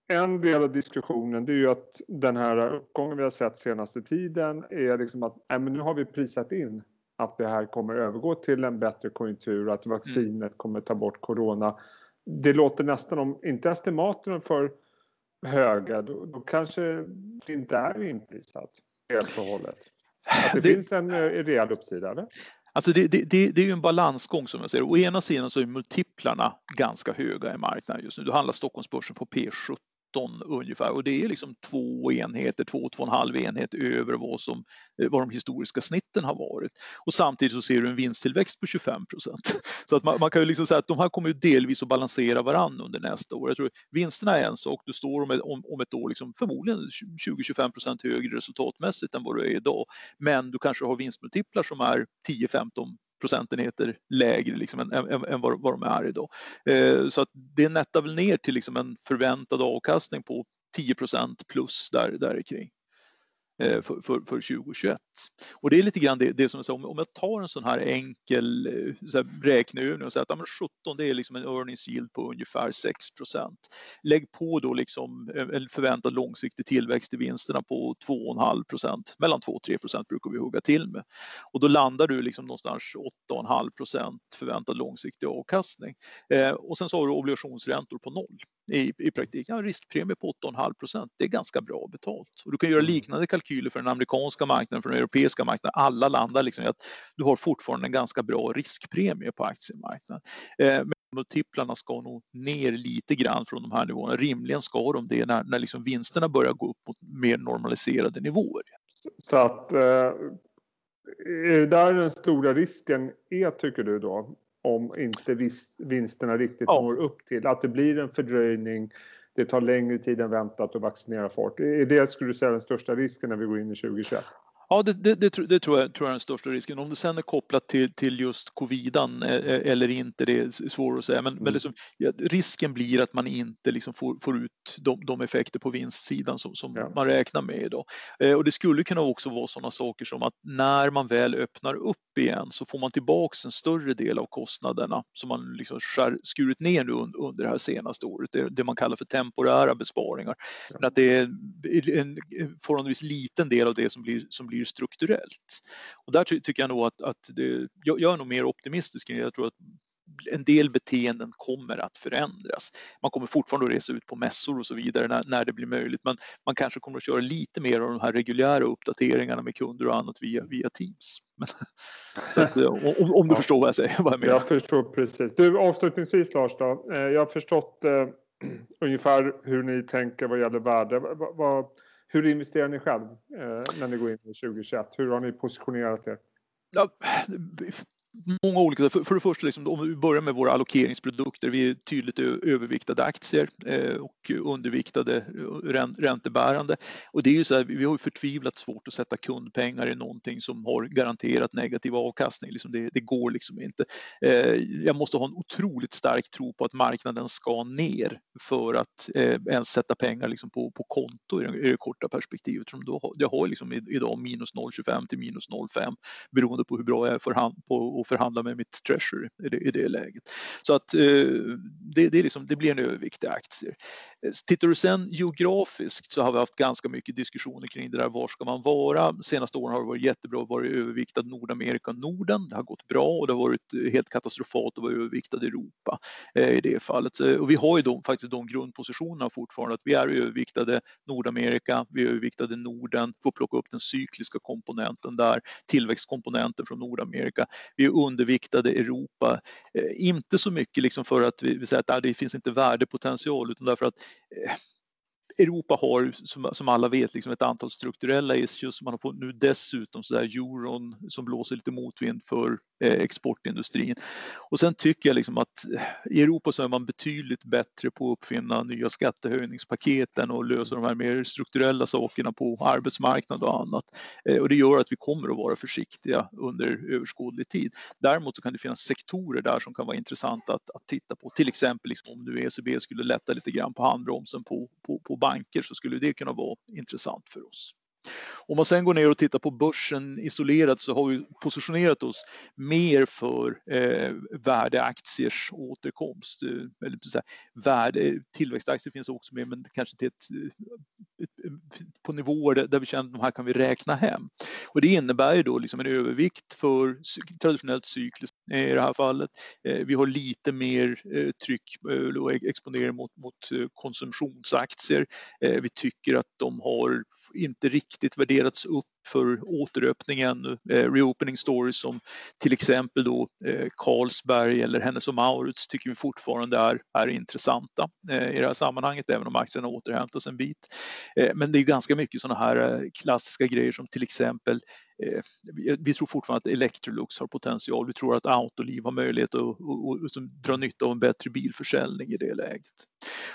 en 0.09 0.41
del 0.41 0.63
av 0.63 0.73
diskussionen 0.73 1.45
det 1.45 1.53
är 1.53 1.57
ju 1.57 1.71
att 1.71 2.01
den 2.09 2.37
här 2.37 2.75
uppgången 2.75 3.17
vi 3.17 3.23
har 3.23 3.31
sett 3.31 3.57
senaste 3.57 4.03
tiden 4.03 4.65
är 4.71 4.99
liksom 4.99 5.23
att 5.23 5.37
nej, 5.49 5.59
men 5.59 5.73
nu 5.73 5.81
har 5.81 5.95
vi 5.95 6.05
prisat 6.05 6.53
in 6.53 6.83
att 7.17 7.39
det 7.39 7.49
här 7.49 7.67
kommer 7.67 7.95
övergå 7.95 8.35
till 8.35 8.65
en 8.65 8.79
bättre 8.79 9.11
konjunktur 9.11 9.71
att 9.71 9.87
vaccinet 9.87 10.43
mm. 10.43 10.53
kommer 10.57 10.81
ta 10.81 10.95
bort 10.95 11.21
corona. 11.21 11.77
Det 12.27 12.53
låter 12.53 12.85
nästan 12.85 13.19
om, 13.19 13.39
inte 13.43 13.71
estimaten 13.71 14.41
för 14.41 14.73
höga, 15.47 16.03
då, 16.03 16.25
då 16.25 16.41
kanske 16.41 16.83
det 17.47 17.53
inte 17.53 17.77
är 17.77 18.03
inprisat 18.03 18.71
helt 19.13 19.39
och 19.39 19.45
hållet. 19.45 19.77
Att 20.27 20.55
det, 20.55 20.61
det 20.61 20.75
finns 20.75 20.93
en 20.93 21.11
eh, 21.11 21.21
rejäl 21.21 21.73
uppsida, 21.73 22.11
eller? 22.11 22.27
Alltså 22.77 22.93
det, 22.93 23.09
det, 23.09 23.23
det, 23.23 23.51
det 23.51 23.61
är 23.61 23.65
ju 23.65 23.73
en 23.73 23.81
balansgång 23.81 24.49
som 24.49 24.61
jag 24.61 24.71
ser 24.71 24.83
Å 24.83 24.97
ena 24.97 25.21
sidan 25.21 25.51
så 25.51 25.61
är 25.61 25.67
multiplarna 25.67 26.55
ganska 26.77 27.13
höga 27.13 27.55
i 27.55 27.59
marknaden 27.59 28.05
just 28.05 28.19
nu. 28.19 28.25
Du 28.25 28.33
handlar 28.33 28.53
Stockholmsbörsen 28.53 29.15
på 29.15 29.25
P17 29.25 29.77
ungefär 30.45 30.91
och 30.91 31.05
det 31.05 31.23
är 31.25 31.29
liksom 31.29 31.55
två 31.65 32.13
enheter, 32.13 32.65
två, 32.65 32.89
två 32.89 33.03
och 33.03 33.09
en 33.09 33.15
halv 33.15 33.37
enhet 33.37 33.75
över 33.75 34.15
vad, 34.15 34.41
som, 34.41 34.65
eh, 35.03 35.09
vad 35.11 35.23
de 35.23 35.31
historiska 35.31 35.81
snitten 35.81 36.25
har 36.25 36.35
varit. 36.35 36.73
Och 37.07 37.15
samtidigt 37.15 37.53
så 37.53 37.63
ser 37.63 37.83
du 37.83 37.89
en 37.89 37.97
vinsttillväxt 37.97 38.61
på 38.61 38.67
25 38.67 39.07
procent. 39.07 39.61
Så 39.89 39.97
att 39.97 40.05
man, 40.05 40.21
man, 40.21 40.31
kan 40.31 40.43
ju 40.43 40.47
liksom 40.47 40.67
säga 40.67 40.79
att 40.79 40.89
de 40.89 40.99
här 40.99 41.09
kommer 41.09 41.29
ju 41.29 41.35
delvis 41.35 41.83
att 41.83 41.89
balansera 41.89 42.43
varann 42.43 42.81
under 42.81 43.01
nästa 43.01 43.37
år. 43.37 43.51
Jag 43.51 43.57
tror 43.57 43.71
vinsterna 43.91 44.39
är 44.39 44.43
en 44.45 44.57
sak, 44.57 44.83
du 44.87 44.93
står 44.93 45.23
om 45.23 45.31
ett, 45.31 45.41
om, 45.41 45.63
om 45.65 45.81
ett 45.81 45.95
år 45.95 46.09
liksom 46.09 46.33
förmodligen 46.39 46.81
20-25 47.29 47.73
procent 47.73 48.03
högre 48.03 48.37
resultatmässigt 48.37 49.15
än 49.15 49.25
vad 49.25 49.37
du 49.37 49.43
är 49.43 49.57
idag. 49.57 49.85
Men 50.19 50.51
du 50.51 50.59
kanske 50.59 50.85
har 50.85 50.97
vinstmultiplar 50.97 51.63
som 51.63 51.81
är 51.81 52.07
10-15 52.29 52.97
procentenheter 53.21 53.97
lägre 54.15 54.57
liksom 54.57 54.81
än, 54.81 54.93
än, 54.93 55.25
än 55.25 55.41
vad, 55.41 55.61
vad 55.61 55.73
de 55.75 55.83
är 55.83 56.09
idag. 56.09 56.29
Eh, 56.65 57.09
så 57.09 57.21
att 57.21 57.29
det 57.33 57.69
nettar 57.69 58.03
väl 58.03 58.15
ner 58.15 58.37
till 58.37 58.55
liksom 58.55 58.77
en 58.77 58.97
förväntad 59.09 59.63
avkastning 59.63 60.23
på 60.23 60.45
10% 60.79 61.35
plus 61.49 61.89
där, 61.93 62.11
där 62.11 62.43
kring. 62.43 62.71
Eh, 63.63 63.83
för, 63.83 64.01
för, 64.01 64.21
för 64.21 64.57
2021. 64.57 64.99
Och 65.55 65.71
det 65.71 65.79
är 65.79 65.83
lite 65.83 66.01
grann 66.01 66.19
det, 66.19 66.33
det 66.33 66.49
som 66.49 66.59
jag 66.59 66.65
sa, 66.65 66.75
om 66.75 66.99
jag 66.99 67.13
tar 67.13 67.43
en 67.43 67.49
sån 67.49 67.65
här 67.65 67.79
enkel 67.79 68.67
eh, 68.67 69.07
så 69.07 69.19
här 69.19 69.27
räkneövning 69.43 70.07
och 70.07 70.13
säger 70.13 70.23
att 70.23 70.39
ja, 70.39 70.45
17 70.85 70.97
det 70.97 71.07
är 71.07 71.15
liksom 71.15 71.37
en 71.37 71.43
earnings 71.43 71.89
yield 71.89 72.13
på 72.13 72.31
ungefär 72.31 72.71
6% 72.71 73.57
Lägg 74.03 74.33
på 74.33 74.61
då 74.61 74.75
liksom 74.75 75.31
eh, 75.37 75.57
en 75.57 75.69
förväntad 75.71 76.13
långsiktig 76.13 76.67
tillväxt 76.67 77.15
i 77.15 77.17
vinsterna 77.17 77.63
på 77.63 77.95
2,5% 78.09 79.03
mellan 79.19 79.41
2 79.41 79.53
och 79.53 79.63
3% 79.69 80.05
brukar 80.09 80.31
vi 80.31 80.39
hugga 80.39 80.61
till 80.61 80.89
med. 80.89 81.03
Och 81.53 81.61
då 81.61 81.69
landar 81.69 82.07
du 82.07 82.23
liksom 82.23 82.47
någonstans 82.47 82.83
8,5% 83.33 84.19
förväntad 84.35 84.77
långsiktig 84.77 85.27
avkastning. 85.27 85.95
Eh, 86.35 86.51
och 86.51 86.79
sen 86.79 86.89
så 86.89 86.99
har 86.99 87.07
du 87.07 87.13
obligationsräntor 87.13 87.99
på 87.99 88.11
noll 88.11 88.39
i, 88.73 88.93
i 88.99 89.11
praktiken. 89.11 89.57
En 89.57 89.65
riskpremie 89.65 90.17
på 90.17 90.33
8,5% 90.45 91.09
det 91.19 91.25
är 91.25 91.29
ganska 91.29 91.61
bra 91.61 91.89
betalt. 91.93 92.43
Och 92.45 92.53
du 92.53 92.59
kan 92.59 92.71
göra 92.71 92.81
mm. 92.81 92.93
liknande 92.93 93.27
kalkyler 93.27 93.57
kalkyler 93.57 93.71
för 93.71 93.81
den 93.81 93.89
amerikanska 93.89 94.47
marknaden, 94.47 94.83
för 94.83 94.91
den 94.91 94.99
europeiska 94.99 95.45
marknaden. 95.45 95.73
Alla 95.75 96.09
landar 96.09 96.43
liksom 96.43 96.65
i 96.65 96.69
att 96.69 96.77
du 97.17 97.25
har 97.25 97.37
fortfarande 97.37 97.87
en 97.87 97.93
ganska 97.93 98.23
bra 98.23 98.53
riskpremie 98.53 99.33
på 99.33 99.45
aktiemarknaden. 99.45 100.23
Eh, 100.59 100.85
men 100.85 100.93
multiplarna 101.17 101.75
ska 101.75 102.01
nog 102.01 102.23
ner 102.33 102.73
lite 102.73 103.15
grann 103.15 103.45
från 103.47 103.63
de 103.63 103.73
här 103.73 103.87
nivåerna. 103.87 104.17
Rimligen 104.17 104.63
ska 104.63 104.93
de 104.93 105.09
det 105.09 105.27
när, 105.27 105.45
när 105.45 105.59
liksom 105.59 105.85
vinsterna 105.85 106.29
börjar 106.29 106.53
gå 106.53 106.71
upp 106.71 106.89
mot 106.89 106.97
mer 107.03 107.39
normaliserade 107.39 108.21
nivåer. 108.21 108.63
Så 109.23 109.37
att 109.37 109.73
eh, 109.73 110.13
är 111.27 111.61
det 111.61 111.67
där 111.67 111.95
den 111.95 112.11
stora 112.11 112.55
risken 112.55 113.13
är 113.31 113.51
tycker 113.51 113.83
du 113.83 113.99
då? 113.99 114.37
Om 114.67 114.99
inte 114.99 115.35
vinsterna 115.79 116.37
riktigt 116.37 116.65
ja. 116.67 116.81
når 116.81 116.97
upp 116.97 117.27
till 117.27 117.47
att 117.47 117.63
det 117.63 117.69
blir 117.69 117.99
en 117.99 118.09
fördröjning 118.09 118.91
det 119.37 119.45
tar 119.45 119.61
längre 119.61 119.99
tid 119.99 120.21
än 120.21 120.31
väntat 120.31 120.77
att 120.77 120.83
vaccinera 120.83 121.29
folk. 121.29 121.61
Är 121.61 121.87
det, 121.87 122.11
skulle 122.11 122.31
du 122.31 122.35
säga, 122.35 122.51
den 122.51 122.61
största 122.61 122.95
risken 122.95 123.31
när 123.31 123.37
vi 123.37 123.47
går 123.47 123.61
in 123.61 123.73
i 123.73 123.75
2021? 123.75 124.25
Ja, 124.69 124.83
det, 124.83 124.93
det, 124.93 125.15
det, 125.15 125.47
det, 125.49 125.61
tror, 125.61 125.81
jag, 125.81 125.95
tror 125.95 126.07
jag 126.07 126.11
är 126.11 126.13
den 126.13 126.21
största 126.21 126.51
risken. 126.51 126.79
Om 126.79 126.91
det 126.91 126.97
sen 126.97 127.19
är 127.19 127.23
kopplat 127.23 127.69
till, 127.69 127.93
till 127.95 128.21
just 128.21 128.51
covidan 128.55 129.23
eh, 129.23 129.35
eh, 129.35 129.73
eller 129.73 129.89
inte, 129.89 130.25
det 130.25 130.39
är 130.39 130.69
svårt 130.69 130.99
att 130.99 131.05
säga. 131.05 131.23
Men, 131.23 131.33
mm. 131.33 131.45
men 131.45 131.53
liksom, 131.53 131.75
ja, 131.97 132.13
risken 132.19 132.75
blir 132.75 133.01
att 133.01 133.13
man 133.13 133.27
inte 133.27 133.71
liksom 133.71 133.95
får, 133.95 134.19
får 134.21 134.45
ut 134.45 134.51
de, 134.79 135.05
de 135.05 135.21
effekter 135.21 135.59
på 135.59 135.71
vinstsidan 135.71 136.39
som, 136.39 136.55
som 136.55 136.75
ja. 136.77 136.93
man 136.95 137.07
räknar 137.07 137.43
med 137.43 137.63
idag. 137.63 137.85
Eh, 138.21 138.33
och 138.33 138.45
det 138.45 138.53
skulle 138.53 138.85
kunna 138.85 139.01
också 139.01 139.31
vara 139.31 139.47
sådana 139.47 139.71
saker 139.71 140.05
som 140.05 140.23
att 140.23 140.35
när 140.43 140.91
man 140.91 141.07
väl 141.07 141.35
öppnar 141.35 141.75
upp 141.75 142.19
igen 142.19 142.47
så 142.51 142.65
får 142.65 142.79
man 142.79 142.91
tillbaks 142.91 143.45
en 143.45 143.53
större 143.53 143.95
del 143.95 144.19
av 144.19 144.27
kostnaderna 144.31 145.03
som 145.13 145.29
man 145.29 145.53
liksom 145.53 145.81
skär, 145.81 146.19
skurit 146.23 146.61
ner 146.61 146.85
nu 146.85 146.93
under 146.93 147.45
det 147.45 147.51
här 147.51 147.59
senaste 147.59 148.07
året. 148.07 148.31
Det, 148.33 148.49
det 148.49 148.65
man 148.65 148.77
kallar 148.77 148.97
för 148.97 149.05
temporära 149.05 149.75
besparingar. 149.75 150.35
Ja. 150.71 150.77
Men 150.81 150.89
att 150.89 150.95
det 150.95 151.17
är 151.17 151.23
en, 151.99 152.19
en 152.41 152.59
förhållandevis 152.63 153.03
liten 153.03 153.49
del 153.49 153.69
av 153.69 153.75
det 153.75 153.93
som 153.93 154.03
blir, 154.03 154.23
som 154.29 154.47
blir 154.47 154.56
blir 154.57 154.65
strukturellt. 154.65 155.63
Och 156.07 156.13
där 156.13 156.25
ty 156.25 156.41
tycker 156.41 156.63
jag 156.63 156.69
nog 156.69 156.87
att, 156.87 157.03
att 157.03 157.31
det, 157.37 157.69
jag, 157.85 158.01
jag 158.01 158.13
är 158.13 158.17
nog 158.17 158.27
mer 158.27 158.45
optimistisk. 158.45 159.11
Jag 159.11 159.35
tror 159.35 159.47
att 159.47 159.55
en 160.33 160.45
del 160.45 160.71
beteenden 160.71 161.33
kommer 161.37 161.79
att 161.79 161.99
förändras. 161.99 162.71
Man 163.03 163.11
kommer 163.11 163.27
fortfarande 163.27 163.67
att 163.67 163.73
resa 163.73 163.93
ut 163.93 164.07
på 164.07 164.17
mässor 164.17 164.59
och 164.59 164.67
så 164.67 164.75
vidare 164.75 165.09
när, 165.09 165.23
när 165.27 165.45
det 165.45 165.53
blir 165.53 165.67
möjligt, 165.67 166.01
men 166.05 166.17
man 166.47 166.55
kanske 166.55 166.81
kommer 166.81 166.97
att 166.97 167.03
köra 167.03 167.21
lite 167.21 167.61
mer 167.61 167.81
av 167.81 167.91
de 167.91 168.01
här 168.01 168.13
reguljära 168.13 168.65
uppdateringarna 168.65 169.43
med 169.43 169.55
kunder 169.55 169.87
och 169.87 169.97
annat 169.97 170.17
via, 170.21 170.45
via 170.45 170.71
Teams. 170.71 171.19
att, 172.37 172.57
om, 172.57 173.15
om, 173.15 173.29
du 173.29 173.33
ja. 173.33 173.37
förstår 173.37 173.61
vad 173.61 173.69
jag 173.69 173.75
säger. 173.75 174.03
Vad 174.03 174.13
jag, 174.13 174.21
menar. 174.21 174.35
jag 174.35 174.49
förstår 174.49 174.83
precis. 174.83 175.35
Du, 175.37 175.59
avslutningsvis 175.59 176.35
Lars, 176.35 176.53
då. 176.59 176.89
Eh, 176.93 176.99
jag 176.99 177.21
har 177.21 177.27
förstått 177.27 177.85
eh, 177.85 178.09
ungefär 178.81 179.33
hur 179.45 179.63
ni 179.63 179.83
tänker 179.83 180.27
vad 180.27 180.41
gäller 180.41 180.61
värde. 180.61 180.99
Vad, 180.99 181.37
vad, 181.37 181.65
hur 182.09 182.27
investerar 182.27 182.69
ni 182.69 182.79
själv 182.79 183.03
eh, 183.03 183.63
när 183.81 183.89
ni 183.89 183.97
går 183.97 184.11
in 184.11 184.19
i 184.23 184.35
2021? 184.35 184.95
Hur 184.99 185.11
har 185.11 185.21
ni 185.21 185.33
positionerat 185.33 186.07
er? 186.07 186.19
Många 188.43 188.61
olika, 188.61 188.91
för, 188.91 189.05
för 189.05 189.15
det 189.15 189.21
första 189.21 189.47
liksom, 189.47 189.67
om 189.67 189.89
vi 189.89 189.97
börjar 189.97 190.23
med 190.23 190.35
våra 190.35 190.53
allokeringsprodukter, 190.53 191.51
vi 191.51 191.71
är 191.71 191.75
tydligt 191.75 192.19
överviktade 192.19 193.05
aktier 193.05 193.49
eh, 193.67 193.97
och 193.97 194.31
underviktade 194.45 195.17
eh, 195.17 196.03
räntebärande. 196.03 196.77
Och 197.13 197.23
det 197.23 197.31
är 197.31 197.35
ju 197.35 197.45
så 197.45 197.55
här, 197.55 197.65
vi 197.65 197.85
har 197.85 197.93
ju 197.93 197.99
förtvivlat 197.99 198.59
svårt 198.59 198.89
att 198.89 198.95
sätta 198.95 199.17
kundpengar 199.17 199.87
i 199.87 199.95
någonting 199.95 200.41
som 200.41 200.65
har 200.65 200.85
garanterat 200.85 201.53
negativ 201.53 201.95
avkastning. 201.95 202.51
Liksom 202.51 202.73
det, 202.73 202.91
det 202.93 203.01
går 203.01 203.31
liksom 203.31 203.63
inte. 203.63 203.85
Eh, 204.25 204.55
jag 204.85 204.97
måste 204.97 205.17
ha 205.17 205.25
en 205.25 205.35
otroligt 205.35 205.93
stark 205.93 206.31
tro 206.31 206.53
på 206.53 206.65
att 206.65 206.73
marknaden 206.73 207.29
ska 207.29 207.65
ner 207.65 208.19
för 208.49 208.75
att 208.75 209.11
eh, 209.15 209.41
ens 209.51 209.69
sätta 209.69 209.95
pengar 209.95 210.29
liksom 210.29 210.51
på, 210.51 210.71
på 210.71 210.85
konto 210.89 211.43
i 211.43 211.47
det, 211.47 211.69
i 211.69 211.71
det 211.71 211.77
korta 211.79 212.09
perspektivet. 212.09 212.67
Då, 212.87 213.01
jag 213.17 213.29
har 213.29 213.47
liksom 213.49 213.73
idag 213.73 214.19
minus 214.19 214.55
0,25 214.55 215.07
till 215.07 215.19
minus 215.19 215.49
0,5 215.49 215.95
beroende 216.31 216.65
på 216.65 216.77
hur 216.77 216.85
bra 216.85 217.07
jag 217.07 217.15
är 217.15 217.19
för 217.19 217.35
hand, 217.35 217.55
på 217.69 218.01
och 218.07 218.19
förhandla 218.19 218.43
med 218.43 218.57
mitt 218.57 218.83
treasury 218.87 219.29
i 219.45 219.49
det, 219.49 219.57
i 219.57 219.71
det 219.71 219.89
läget. 219.89 220.23
Så 220.63 220.75
att 220.75 220.95
eh, 220.95 221.01
det, 221.95 222.09
det, 222.09 222.19
är 222.19 222.23
liksom, 222.23 222.47
det 222.47 222.57
blir 222.57 222.71
en 222.71 222.79
övervikt 222.79 223.25
i 223.25 223.27
aktier. 223.27 223.75
Eh, 224.27 224.33
tittar 224.47 224.69
du 224.69 224.75
sen 224.75 225.09
geografiskt 225.11 226.13
så 226.13 226.23
har 226.23 226.33
vi 226.33 226.39
haft 226.39 226.57
ganska 226.57 226.89
mycket 226.89 227.17
diskussioner 227.17 227.69
kring 227.69 227.91
det 227.91 227.99
där, 227.99 228.09
var 228.09 228.29
ska 228.29 228.45
man 228.45 228.63
vara? 228.63 229.23
Senaste 229.23 229.59
åren 229.59 229.75
har 229.75 229.81
det 229.81 229.87
varit 229.87 230.03
jättebra 230.03 230.43
att 230.43 230.49
vara 230.49 230.67
överviktad 230.67 231.23
Nordamerika 231.23 231.91
och 231.91 231.99
Norden. 231.99 232.49
Det 232.49 232.57
har 232.57 232.63
gått 232.63 232.89
bra 232.89 233.09
och 233.09 233.27
det 233.27 233.33
har 233.33 233.41
varit 233.41 233.75
eh, 233.75 233.93
helt 233.93 234.11
katastrofalt 234.11 234.79
att 234.79 234.83
vara 234.83 234.93
överviktad 234.93 235.37
Europa 235.37 235.99
eh, 236.35 236.51
i 236.51 236.61
det 236.61 236.83
fallet. 236.83 237.21
Eh, 237.21 237.37
och 237.37 237.51
vi 237.51 237.55
har 237.55 237.77
ju 237.77 237.83
de, 237.83 238.03
faktiskt 238.03 238.31
de 238.31 238.47
grundpositionerna 238.47 239.31
fortfarande, 239.31 239.75
att 239.75 239.81
vi 239.85 239.95
är 239.95 240.09
överviktade 240.09 240.81
Nordamerika, 241.07 241.87
vi 241.91 242.05
är 242.05 242.09
överviktade 242.09 242.57
Norden, 242.57 243.15
får 243.23 243.33
plocka 243.33 243.57
upp 243.57 243.71
den 243.71 243.81
cykliska 243.81 244.39
komponenten 244.43 245.17
där, 245.17 245.41
tillväxtkomponenten 245.67 246.67
från 246.67 246.79
Nordamerika. 246.79 247.47
Vi 247.77 247.85
är 247.85 247.91
underviktade 248.05 248.71
Europa, 248.71 249.41
eh, 249.75 250.09
inte 250.09 250.39
så 250.39 250.51
mycket 250.51 250.83
liksom 250.83 251.05
för 251.05 251.23
att 251.23 251.43
vi, 251.43 251.59
vi 251.59 251.67
säger 251.67 251.85
att 251.89 252.03
det 252.03 252.15
finns 252.15 252.35
inte 252.35 252.51
värdepotential 252.51 253.51
utan 253.51 253.67
därför 253.67 253.87
att 253.87 253.95
eh, 254.37 254.53
Europa 255.39 255.79
har 255.81 256.13
som, 256.15 256.49
som 256.53 256.69
alla 256.69 256.89
vet 256.89 257.15
liksom 257.15 257.33
ett 257.33 257.43
antal 257.43 257.71
strukturella 257.71 258.37
issues. 258.37 258.83
Man 258.83 258.93
har 258.93 258.99
fått 258.99 259.19
nu 259.19 259.33
dessutom 259.33 260.03
så 260.03 260.15
där 260.15 260.23
euron 260.23 260.97
som 261.09 261.25
blåser 261.25 261.57
lite 261.57 261.71
motvind 261.71 262.23
för 262.25 262.59
eh, 262.85 262.93
exportindustrin. 262.93 263.95
Och 264.51 264.61
sen 264.61 264.75
tycker 264.75 265.09
jag 265.09 265.15
liksom 265.15 265.39
att 265.39 265.65
eh, 265.75 266.13
i 266.13 266.23
Europa 266.23 266.53
så 266.53 266.63
är 266.63 266.69
man 266.69 266.87
betydligt 266.87 267.45
bättre 267.45 267.91
på 267.91 268.13
att 268.13 268.19
uppfinna 268.19 268.63
nya 268.63 268.91
skattehöjningspaketen 268.91 270.31
och 270.31 270.45
lösa 270.45 270.75
de 270.75 270.85
här 270.85 270.95
mer 270.95 271.25
strukturella 271.25 271.87
sakerna 271.87 272.33
på 272.33 272.57
arbetsmarknad 272.61 273.43
och 273.43 273.61
annat. 273.61 273.85
Eh, 274.29 274.37
och 274.37 274.49
det 274.49 274.55
gör 274.55 274.79
att 274.79 274.93
vi 274.93 274.97
kommer 274.97 275.29
att 275.29 275.37
vara 275.37 275.57
försiktiga 275.57 276.29
under 276.33 276.95
överskådlig 276.95 277.49
tid. 277.49 277.75
Däremot 277.99 278.37
så 278.37 278.43
kan 278.43 278.53
det 278.53 278.59
finnas 278.59 278.81
sektorer 278.81 279.43
där 279.43 279.59
som 279.59 279.75
kan 279.75 279.87
vara 279.87 279.97
intressanta 279.97 280.55
att, 280.55 280.71
att 280.75 280.87
titta 280.87 281.17
på. 281.17 281.31
Till 281.31 281.49
exempel 281.49 281.89
liksom 281.89 282.13
om 282.13 282.25
nu 282.25 282.41
ECB 282.41 282.81
skulle 282.81 283.03
lätta 283.03 283.33
lite 283.33 283.51
grann 283.51 283.75
på 283.75 283.83
handbromsen 283.83 284.45
på, 284.45 284.69
på, 284.87 284.99
på 284.99 285.17
banker 285.29 285.63
så 285.63 285.75
skulle 285.75 285.99
det 285.99 286.15
kunna 286.15 286.33
vara 286.33 286.57
intressant 286.73 287.29
för 287.31 287.47
oss. 287.49 287.73
Om 288.49 288.57
man 288.57 288.65
sen 288.65 288.85
går 288.85 288.95
ner 288.95 289.11
och 289.11 289.19
tittar 289.19 289.39
på 289.39 289.51
börsen 289.51 290.19
isolerat 290.19 290.81
så 290.81 290.95
har 290.95 291.09
vi 291.09 291.27
positionerat 291.43 292.03
oss 292.03 292.25
mer 292.57 293.07
för 293.07 293.59
eh, 293.71 294.13
värdeaktiers 294.45 295.51
återkomst. 295.53 296.43
Eh, 296.43 296.87
eller 296.87 296.99
så 297.01 297.19
här, 297.19 297.25
värde, 297.65 298.21
tillväxtaktier 298.37 298.93
finns 298.93 299.09
också 299.09 299.35
med 299.35 299.49
men 299.49 299.65
kanske 299.73 299.97
till 299.97 300.09
ett, 300.09 300.15
ett, 301.23 301.51
på 302.03 302.13
nivåer 302.13 302.55
där, 302.55 302.67
där 302.67 302.81
vi 302.81 302.87
känner 302.87 303.05
att 303.05 303.13
de 303.13 303.21
här 303.21 303.31
kan 303.31 303.45
vi 303.45 303.53
räkna 303.53 303.95
hem. 303.95 304.29
Och 304.69 304.81
det 304.81 304.89
innebär 304.89 305.35
ju 305.35 305.43
då 305.43 305.59
liksom 305.59 305.81
en 305.81 305.87
övervikt 305.87 306.55
för 306.55 306.99
traditionellt 307.43 307.87
cykliskt 307.87 308.37
i 308.53 308.73
det 308.73 308.81
här 308.81 308.95
fallet. 308.95 309.31
Eh, 309.69 309.87
vi 309.87 309.95
har 309.95 310.07
lite 310.07 310.53
mer 310.53 311.01
eh, 311.15 311.31
tryck 311.47 311.63
och 312.21 312.33
exponering 312.33 312.95
mot, 312.95 313.17
mot 313.17 313.35
konsumtionsaktier. 313.75 315.07
Vi 315.41 315.69
tycker 315.75 316.15
att 316.15 316.27
de 316.37 316.61
har 316.61 317.03
inte 317.35 317.69
riktigt 317.69 318.19
värderat 318.19 318.36
värderats 318.37 318.65
upp 318.67 318.96
för 319.07 319.41
återöppningen. 319.63 320.47
Eh, 320.71 320.93
reopening 320.93 321.37
stories 321.37 321.81
som 321.81 322.01
till 322.39 322.53
exempel 322.53 323.05
då 323.05 323.29
eh, 323.47 323.67
Carlsberg 323.77 324.63
eller 324.63 324.81
Hennes 324.81 325.09
och 325.09 325.15
Mauritz 325.15 325.67
tycker 325.67 325.91
vi 325.91 325.97
fortfarande 325.97 326.59
är, 326.59 326.81
är 326.99 327.07
intressanta 327.07 327.89
eh, 328.11 328.31
i 328.31 328.39
det 328.41 328.47
här 328.47 328.55
sammanhanget, 328.55 329.11
även 329.11 329.27
om 329.27 329.37
aktierna 329.37 329.69
återhämtas 329.69 330.27
en 330.27 330.37
bit. 330.37 330.69
Eh, 331.17 331.31
men 331.35 331.53
det 331.53 331.59
är 331.59 331.63
ganska 331.63 331.97
mycket 331.97 332.21
sådana 332.21 332.41
här 332.41 332.57
eh, 332.57 332.81
klassiska 333.03 333.47
grejer 333.47 333.73
som 333.73 333.87
till 333.87 334.03
exempel 334.03 334.61
eh, 335.03 335.21
vi 335.79 335.95
tror 335.95 336.07
fortfarande 336.07 336.39
att 336.39 336.57
Electrolux 336.57 337.21
har 337.21 337.27
potential. 337.27 337.87
Vi 337.87 337.93
tror 337.93 338.17
att 338.17 338.27
Autoliv 338.27 338.85
har 338.85 338.93
möjlighet 338.93 339.35
att 339.35 339.41
och, 339.41 339.61
och, 339.61 339.91
och, 339.91 340.23
dra 340.45 340.57
nytta 340.57 340.85
av 340.85 340.93
en 340.93 341.01
bättre 341.01 341.31
bilförsäljning 341.31 342.13
i 342.13 342.17
det 342.17 342.35
läget. 342.35 342.75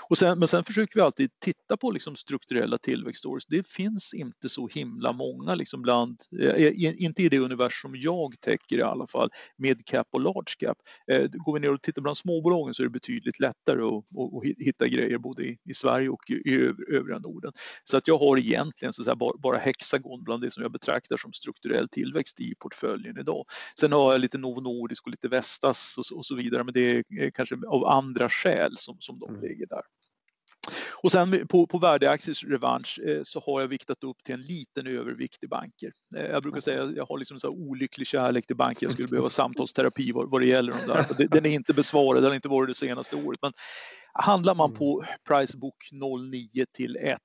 Och 0.08 0.18
sen, 0.18 0.38
men 0.38 0.48
sen 0.48 0.64
försöker 0.64 0.94
vi 0.94 1.00
alltid 1.00 1.30
titta 1.40 1.76
på 1.76 1.90
liksom 1.90 2.16
strukturella 2.16 2.78
tillväxtstories. 2.78 3.46
Det 3.46 3.66
finns 3.66 4.14
inte 4.14 4.48
så 4.48 4.68
himla 4.68 5.12
många 5.12 5.54
liksom 5.62 5.82
bland, 5.82 6.20
eh, 6.40 7.02
inte 7.04 7.22
i 7.22 7.28
det 7.28 7.38
universum 7.38 7.92
jag 7.94 8.40
täcker 8.40 8.78
i 8.78 8.82
alla 8.82 9.06
fall, 9.06 9.30
mid 9.56 9.86
cap 9.86 10.08
och 10.10 10.20
large 10.20 10.54
cap. 10.58 10.78
Eh, 11.12 11.28
går 11.32 11.54
vi 11.54 11.60
ner 11.60 11.72
och 11.72 11.82
tittar 11.82 12.02
bland 12.02 12.16
småbolagen 12.16 12.74
så 12.74 12.82
är 12.82 12.84
det 12.84 12.90
betydligt 12.90 13.40
lättare 13.40 13.82
att, 13.82 14.04
att 14.36 14.44
hitta 14.58 14.88
grejer 14.88 15.18
både 15.18 15.44
i, 15.44 15.74
Sverige 15.74 16.08
och 16.08 16.30
i, 16.30 16.54
övriga 16.88 17.18
Norden. 17.18 17.52
Så 17.84 17.96
att 17.96 18.08
jag 18.08 18.18
har 18.18 18.38
egentligen 18.38 18.92
så 18.92 19.04
säga, 19.04 19.16
bara, 19.16 19.58
Hexagon 19.58 20.24
bland 20.24 20.42
det 20.42 20.50
som 20.50 20.62
jag 20.62 20.72
betraktar 20.72 21.16
som 21.16 21.32
strukturell 21.32 21.88
tillväxt 21.88 22.40
i 22.40 22.54
portföljen 22.58 23.18
idag. 23.18 23.44
Sen 23.80 23.92
har 23.92 24.12
jag 24.12 24.20
lite 24.20 24.38
Novo 24.38 24.60
Nordisk 24.60 25.06
och 25.06 25.10
lite 25.10 25.28
Vestas 25.28 25.94
och, 25.98 26.16
och 26.16 26.26
så 26.26 26.34
vidare, 26.34 26.64
men 26.64 26.74
det 26.74 26.80
är 26.80 27.30
kanske 27.30 27.56
av 27.66 27.84
andra 27.84 28.28
skäl 28.28 28.76
som, 28.76 28.96
som 28.98 29.18
de 29.18 29.28
mm. 29.28 29.40
ligger 29.42 29.66
där. 29.66 29.82
Och 31.02 31.12
sen 31.12 31.46
på, 31.48 31.66
på 31.66 31.78
värdeaktiers 31.78 32.44
revansch 32.44 33.00
eh, 33.06 33.20
så 33.22 33.40
har 33.40 33.60
jag 33.60 33.68
viktat 33.68 34.04
upp 34.04 34.24
till 34.24 34.34
en 34.34 34.40
liten 34.40 34.86
övervikt 34.86 35.44
i 35.44 35.46
banker. 35.46 35.92
Eh, 36.16 36.26
jag 36.26 36.42
brukar 36.42 36.60
säga 36.60 36.82
att 36.82 36.96
jag 36.96 37.06
har 37.06 37.18
liksom 37.18 37.40
så 37.40 37.48
olycklig 37.48 38.06
kärlek 38.06 38.46
till 38.46 38.56
banker. 38.56 38.86
Jag 38.86 38.92
skulle 38.92 39.08
behöva 39.08 39.30
samtalsterapi 39.30 40.12
vad, 40.12 40.30
vad 40.30 40.40
det 40.40 40.46
gäller. 40.46 40.72
De 40.72 40.92
där. 40.92 41.28
Den 41.28 41.46
är 41.46 41.50
inte 41.50 41.74
besvarad, 41.74 42.22
den 42.22 42.30
har 42.30 42.34
inte 42.34 42.48
varit 42.48 42.68
det 42.68 42.74
senaste 42.74 43.16
året. 43.16 43.38
Men 43.42 43.52
handlar 44.12 44.54
man 44.54 44.74
på 44.74 45.04
Pricebook 45.28 45.76
09 45.92 46.64
till 46.76 46.96
1 46.96 47.04
Eh, 47.06 47.16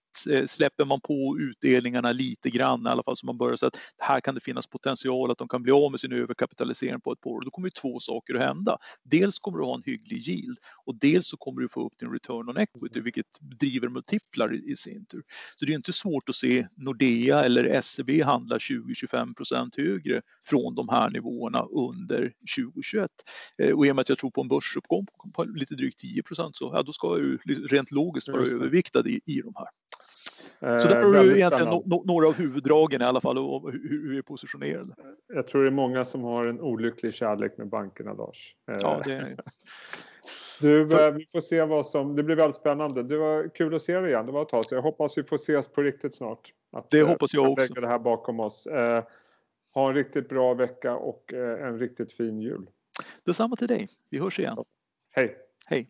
släpper 0.47 0.85
man 0.85 1.01
på 1.01 1.37
utdelningarna 1.39 2.11
lite 2.11 2.49
grann 2.49 2.87
i 2.87 2.89
alla 2.89 3.03
fall 3.03 3.17
så 3.17 3.25
man 3.25 3.37
börjar 3.37 3.55
säga 3.55 3.67
att 3.67 3.79
här 3.97 4.19
kan 4.21 4.35
det 4.35 4.41
finnas 4.41 4.67
potential 4.67 5.31
att 5.31 5.37
de 5.37 5.47
kan 5.47 5.63
bli 5.63 5.71
av 5.71 5.91
med 5.91 5.99
sin 5.99 6.11
överkapitalisering 6.11 7.01
på 7.01 7.11
ett 7.11 7.21
par 7.21 7.29
år. 7.29 7.41
Då 7.41 7.49
kommer 7.49 7.67
ju 7.67 7.71
två 7.71 7.99
saker 7.99 8.33
att 8.33 8.41
hända. 8.41 8.77
Dels 9.03 9.39
kommer 9.39 9.57
du 9.57 9.65
ha 9.65 9.75
en 9.75 9.83
hygglig 9.85 10.29
yield 10.29 10.57
och 10.85 10.99
dels 10.99 11.27
så 11.27 11.37
kommer 11.37 11.61
du 11.61 11.69
få 11.69 11.85
upp 11.85 11.93
din 11.99 12.11
return 12.11 12.49
on 12.49 12.57
equity 12.57 13.01
vilket 13.01 13.25
driver 13.59 13.89
multiplar 13.89 14.53
i, 14.53 14.75
sin 14.75 15.05
tur. 15.05 15.23
Så 15.55 15.65
det 15.65 15.71
är 15.71 15.75
inte 15.75 15.93
svårt 15.93 16.29
att 16.29 16.35
se 16.35 16.67
Nordea 16.75 17.43
eller 17.43 17.81
SEB 17.81 18.23
handla 18.23 18.57
20-25 18.57 19.35
procent 19.35 19.75
högre 19.77 20.21
från 20.45 20.75
de 20.75 20.89
här 20.89 21.09
nivåerna 21.09 21.61
under 21.61 22.33
2021. 22.57 23.11
Eh, 23.57 23.71
och 23.71 23.85
i 23.85 23.91
och 23.91 23.95
med 23.95 24.01
att 24.01 24.09
jag 24.09 24.17
tror 24.17 24.31
på 24.31 24.41
en 24.41 24.47
börsuppgång 24.47 25.05
på 25.33 25.43
lite 25.43 25.75
drygt 25.75 25.99
10 25.99 26.23
procent 26.23 26.57
så 26.57 26.71
ja, 26.75 26.83
då 26.83 26.91
ska 26.91 27.07
jag 27.07 27.19
ju 27.19 27.37
rent 27.67 27.91
logiskt 27.91 28.29
vara 28.29 28.45
överviktad 28.47 29.07
i, 29.07 29.21
i 29.25 29.41
de 29.41 29.53
här. 29.55 29.67
Så 30.59 30.87
där 30.87 31.01
har 31.01 31.23
du 31.23 31.35
egentligen 31.35 31.69
no, 31.69 32.03
några 32.05 32.27
av 32.27 32.33
huvuddragen 32.33 33.01
i 33.01 33.05
alla 33.05 33.21
fall 33.21 33.37
och 33.37 33.71
hur, 33.71 33.89
hur 33.89 34.09
vi 34.09 34.17
är 34.17 34.21
positionerade. 34.21 34.95
Jag 35.33 35.47
tror 35.47 35.61
det 35.63 35.69
är 35.69 35.71
många 35.71 36.05
som 36.05 36.23
har 36.23 36.45
en 36.45 36.61
olycklig 36.61 37.13
kärlek 37.13 37.57
med 37.57 37.67
bankerna 37.67 38.13
Lars. 38.13 38.55
Ja, 38.65 39.01
det 39.05 39.13
är 39.13 39.35
Du, 40.61 40.81
eh, 40.81 41.11
vi 41.11 41.25
får 41.25 41.41
se 41.41 41.63
vad 41.63 41.87
som... 41.87 42.15
Det 42.15 42.23
blir 42.23 42.35
väldigt 42.35 42.57
spännande. 42.57 43.03
Det 43.03 43.17
var 43.17 43.55
kul 43.55 43.75
att 43.75 43.81
se 43.81 43.99
dig 43.99 44.09
igen. 44.09 44.25
Det 44.25 44.31
var 44.31 44.41
ett 44.41 44.49
tag 44.49 44.65
så 44.65 44.75
jag 44.75 44.81
hoppas 44.81 45.17
vi 45.17 45.23
får 45.23 45.35
ses 45.35 45.67
på 45.67 45.81
riktigt 45.81 46.15
snart. 46.15 46.53
Att, 46.71 46.89
det 46.89 47.01
hoppas 47.01 47.33
jag 47.33 47.51
också. 47.51 47.73
Lägga 47.73 47.81
det 47.81 47.87
här 47.87 47.99
bakom 47.99 48.39
oss. 48.39 48.67
Eh, 48.67 49.03
ha 49.73 49.89
en 49.89 49.95
riktigt 49.95 50.29
bra 50.29 50.53
vecka 50.53 50.95
och 50.95 51.33
en 51.33 51.79
riktigt 51.79 52.13
fin 52.13 52.39
jul. 52.39 52.69
Detsamma 53.23 53.55
till 53.55 53.67
dig. 53.67 53.89
Vi 54.09 54.19
hörs 54.19 54.39
igen. 54.39 54.57
Hej. 55.13 55.37
Hej. 55.65 55.89